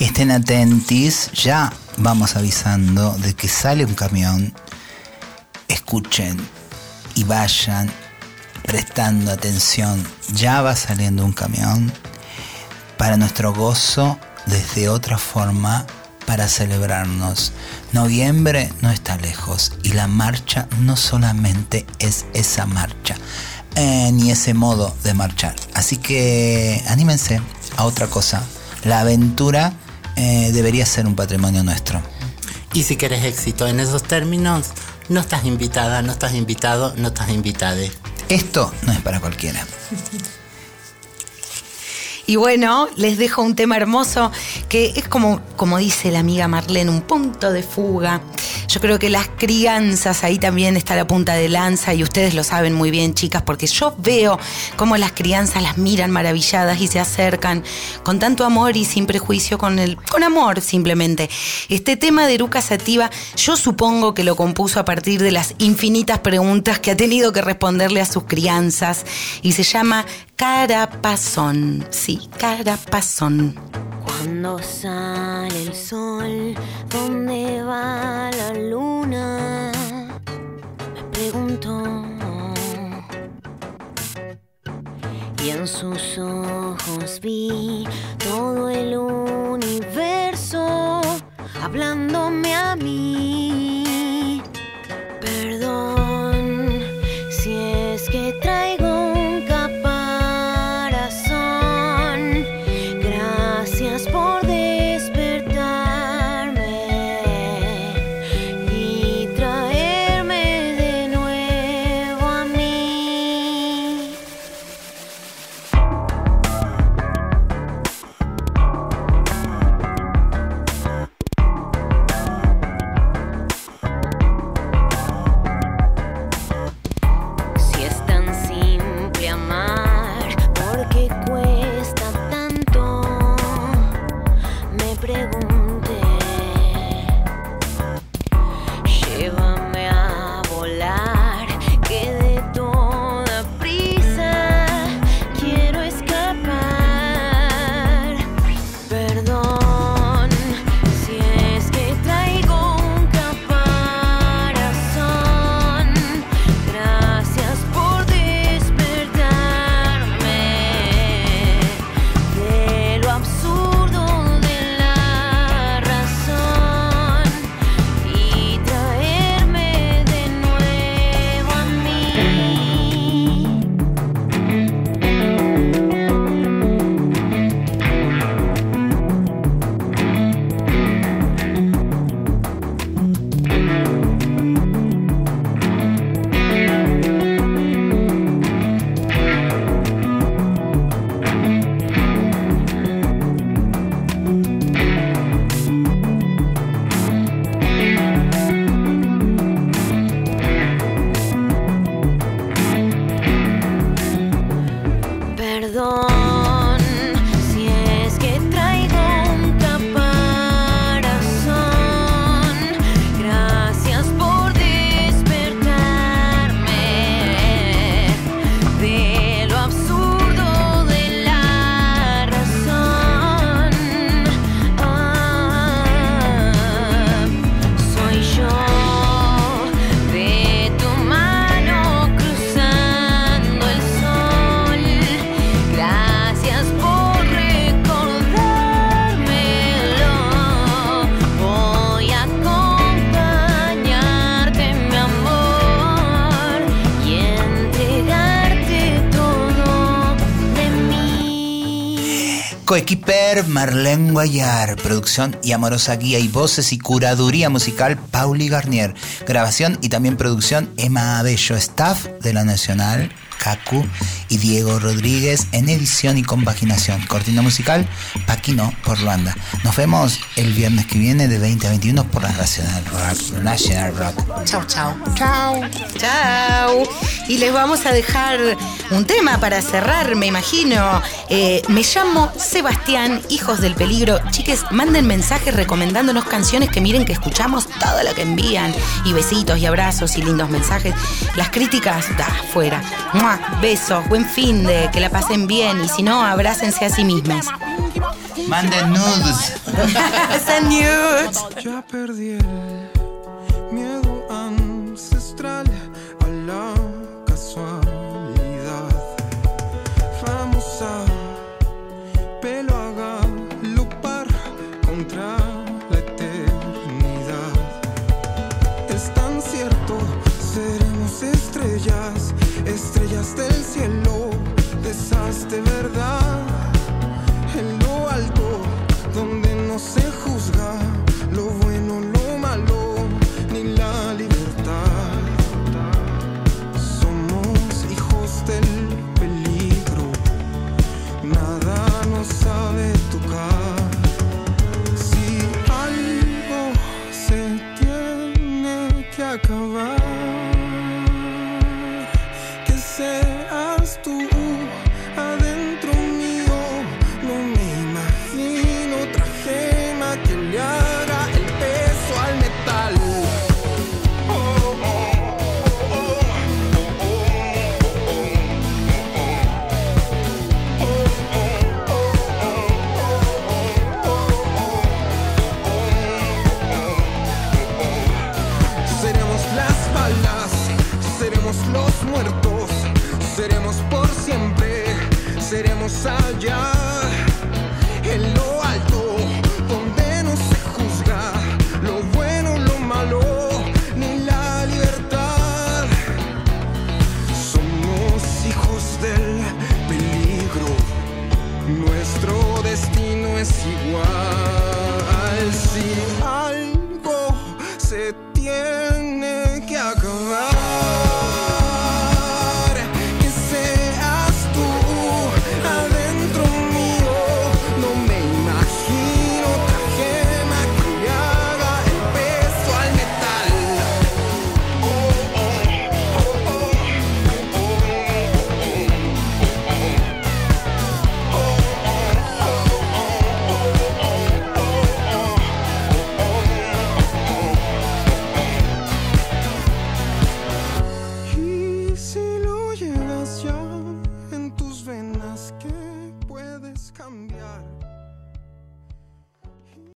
Estén 0.00 0.30
atentis, 0.30 1.30
ya 1.32 1.72
vamos 1.98 2.36
avisando 2.36 3.12
de 3.18 3.34
que 3.34 3.48
sale 3.48 3.84
un 3.84 3.94
camión. 3.94 4.54
Escuchen 5.68 6.36
y 7.14 7.24
vayan 7.24 7.90
prestando 8.62 9.30
atención. 9.30 10.02
Ya 10.32 10.62
va 10.62 10.74
saliendo 10.74 11.24
un 11.24 11.32
camión 11.32 11.92
para 12.96 13.16
nuestro 13.16 13.52
gozo 13.52 14.18
desde 14.46 14.88
otra 14.88 15.18
forma 15.18 15.86
para 16.26 16.48
celebrarnos. 16.48 17.52
Noviembre 17.96 18.70
no 18.82 18.90
está 18.90 19.16
lejos 19.16 19.72
y 19.82 19.94
la 19.94 20.06
marcha 20.06 20.68
no 20.80 20.96
solamente 20.96 21.86
es 21.98 22.26
esa 22.34 22.66
marcha, 22.66 23.16
eh, 23.74 24.10
ni 24.12 24.30
ese 24.30 24.52
modo 24.52 24.94
de 25.02 25.14
marchar. 25.14 25.56
Así 25.72 25.96
que 25.96 26.84
anímense 26.88 27.40
a 27.74 27.86
otra 27.86 28.08
cosa. 28.08 28.44
La 28.84 29.00
aventura 29.00 29.72
eh, 30.14 30.50
debería 30.52 30.84
ser 30.84 31.06
un 31.06 31.16
patrimonio 31.16 31.64
nuestro. 31.64 32.02
Y 32.74 32.82
si 32.82 32.96
querés 32.96 33.24
éxito 33.24 33.66
en 33.66 33.80
esos 33.80 34.02
términos, 34.02 34.72
no 35.08 35.20
estás 35.20 35.46
invitada, 35.46 36.02
no 36.02 36.12
estás 36.12 36.34
invitado, 36.34 36.92
no 36.98 37.08
estás 37.08 37.30
invitade. 37.30 37.90
Esto 38.28 38.74
no 38.82 38.92
es 38.92 39.00
para 39.00 39.20
cualquiera. 39.20 39.66
Y 42.26 42.36
bueno, 42.36 42.88
les 42.96 43.18
dejo 43.18 43.42
un 43.42 43.54
tema 43.54 43.76
hermoso 43.76 44.32
que 44.68 44.92
es 44.96 45.06
como, 45.06 45.40
como 45.54 45.78
dice 45.78 46.10
la 46.10 46.18
amiga 46.18 46.48
Marlene, 46.48 46.90
un 46.90 47.02
punto 47.02 47.52
de 47.52 47.62
fuga. 47.62 48.20
Yo 48.68 48.80
creo 48.80 48.98
que 48.98 49.10
las 49.10 49.28
crianzas, 49.28 50.24
ahí 50.24 50.38
también 50.38 50.76
está 50.76 50.96
la 50.96 51.06
punta 51.06 51.34
de 51.34 51.48
lanza 51.48 51.94
y 51.94 52.02
ustedes 52.02 52.34
lo 52.34 52.44
saben 52.44 52.74
muy 52.74 52.90
bien, 52.90 53.14
chicas, 53.14 53.42
porque 53.42 53.66
yo 53.66 53.94
veo 53.98 54.38
cómo 54.76 54.96
las 54.96 55.12
crianzas 55.12 55.62
las 55.62 55.78
miran 55.78 56.10
maravilladas 56.10 56.80
y 56.80 56.88
se 56.88 57.00
acercan 57.00 57.64
con 58.02 58.18
tanto 58.18 58.44
amor 58.44 58.76
y 58.76 58.84
sin 58.84 59.06
prejuicio, 59.06 59.58
con, 59.58 59.78
el, 59.78 59.96
con 59.96 60.22
amor 60.22 60.60
simplemente. 60.60 61.30
Este 61.68 61.96
tema 61.96 62.26
de 62.26 62.34
Eruca 62.34 62.60
Sativa, 62.60 63.10
yo 63.36 63.56
supongo 63.56 64.14
que 64.14 64.24
lo 64.24 64.36
compuso 64.36 64.80
a 64.80 64.84
partir 64.84 65.22
de 65.22 65.30
las 65.30 65.54
infinitas 65.58 66.18
preguntas 66.20 66.78
que 66.78 66.90
ha 66.90 66.96
tenido 66.96 67.32
que 67.32 67.42
responderle 67.42 68.00
a 68.00 68.06
sus 68.06 68.24
crianzas 68.24 69.04
y 69.42 69.52
se 69.52 69.62
llama 69.62 70.04
Carapazón. 70.36 71.86
Sí, 71.90 72.28
Carapazón. 72.38 73.54
Cuando 74.04 74.62
sale 74.62 75.62
el 75.62 75.74
sol, 75.74 76.54
¿dónde 76.90 77.62
va 77.62 78.30
la 78.36 78.52
luna? 78.56 79.72
Me 80.94 81.02
pregunto. 81.12 81.82
Y 85.44 85.50
en 85.50 85.68
sus 85.68 86.18
ojos 86.18 87.20
vi 87.20 87.86
todo 88.18 88.68
el 88.68 88.96
universo 88.96 91.00
hablándome 91.62 92.54
a 92.54 92.74
mí. 92.74 93.85
Coequiper 252.76 253.46
Marlene 253.46 254.12
Guayar, 254.12 254.76
producción 254.76 255.34
y 255.42 255.52
amorosa 255.52 255.96
guía 255.96 256.18
y 256.18 256.28
voces 256.28 256.74
y 256.74 256.78
curaduría 256.78 257.48
musical 257.48 257.96
Pauli 257.96 258.50
Garnier, 258.50 258.92
grabación 259.26 259.78
y 259.80 259.88
también 259.88 260.18
producción 260.18 260.68
Emma 260.76 261.18
Abello, 261.18 261.56
staff 261.56 262.06
de 262.20 262.34
la 262.34 262.44
Nacional, 262.44 263.10
Cacu 263.46 263.86
y 264.28 264.38
Diego 264.38 264.80
Rodríguez 264.80 265.46
en 265.52 265.68
edición 265.68 266.18
y 266.18 266.24
compaginación, 266.24 267.00
cortina 267.06 267.42
musical 267.42 267.86
Paquino 268.26 268.72
por 268.84 269.00
Luanda. 269.00 269.36
Nos 269.62 269.76
vemos 269.76 270.18
el 270.34 270.52
viernes 270.52 270.86
que 270.86 270.98
viene 270.98 271.28
de 271.28 271.38
20 271.38 271.64
a 271.68 271.70
21 271.70 272.04
por 272.10 272.24
la 272.24 272.32
Nacional 272.32 272.84
Rock. 272.86 273.42
National 273.44 273.96
Rock. 273.96 274.44
Chau, 274.44 274.64
chau. 274.66 274.96
Chau. 275.14 275.60
Chau. 275.96 276.88
Y 277.28 277.38
les 277.38 277.52
vamos 277.52 277.86
a 277.86 277.92
dejar 277.92 278.40
un 278.90 279.04
tema 279.04 279.38
para 279.38 279.62
cerrar, 279.62 280.16
me 280.16 280.26
imagino. 280.26 281.00
Eh, 281.28 281.62
me 281.68 281.82
llamo 281.82 282.32
Sebastián, 282.36 283.22
Hijos 283.28 283.60
del 283.60 283.76
Peligro. 283.76 284.18
Chiques, 284.32 284.64
manden 284.72 285.06
mensajes 285.06 285.54
recomendándonos 285.54 286.24
canciones 286.24 286.68
que 286.70 286.80
miren 286.80 287.04
que 287.04 287.12
escuchamos 287.12 287.68
todo 287.68 288.02
lo 288.02 288.12
que 288.12 288.22
envían. 288.22 288.74
Y 289.04 289.12
besitos 289.12 289.58
y 289.58 289.66
abrazos 289.66 290.16
y 290.16 290.22
lindos 290.22 290.50
mensajes. 290.50 290.94
Las 291.36 291.50
críticas, 291.50 292.06
da, 292.16 292.26
fuera. 292.52 292.82
¡Mua! 293.12 293.35
Besos, 293.60 294.08
buen 294.08 294.24
fin 294.24 294.64
de, 294.64 294.90
que 294.92 295.00
la 295.00 295.10
pasen 295.10 295.46
bien. 295.46 295.84
Y 295.84 295.88
si 295.88 296.02
no, 296.02 296.24
abrácense 296.24 296.84
a 296.84 296.90
sí 296.90 297.04
mismas. 297.04 297.46
Manden 298.48 298.90
nudes. 298.90 299.54
Send 300.46 300.70
nudes. 300.70 301.44
Ya 301.62 301.82
perdí 301.82 302.38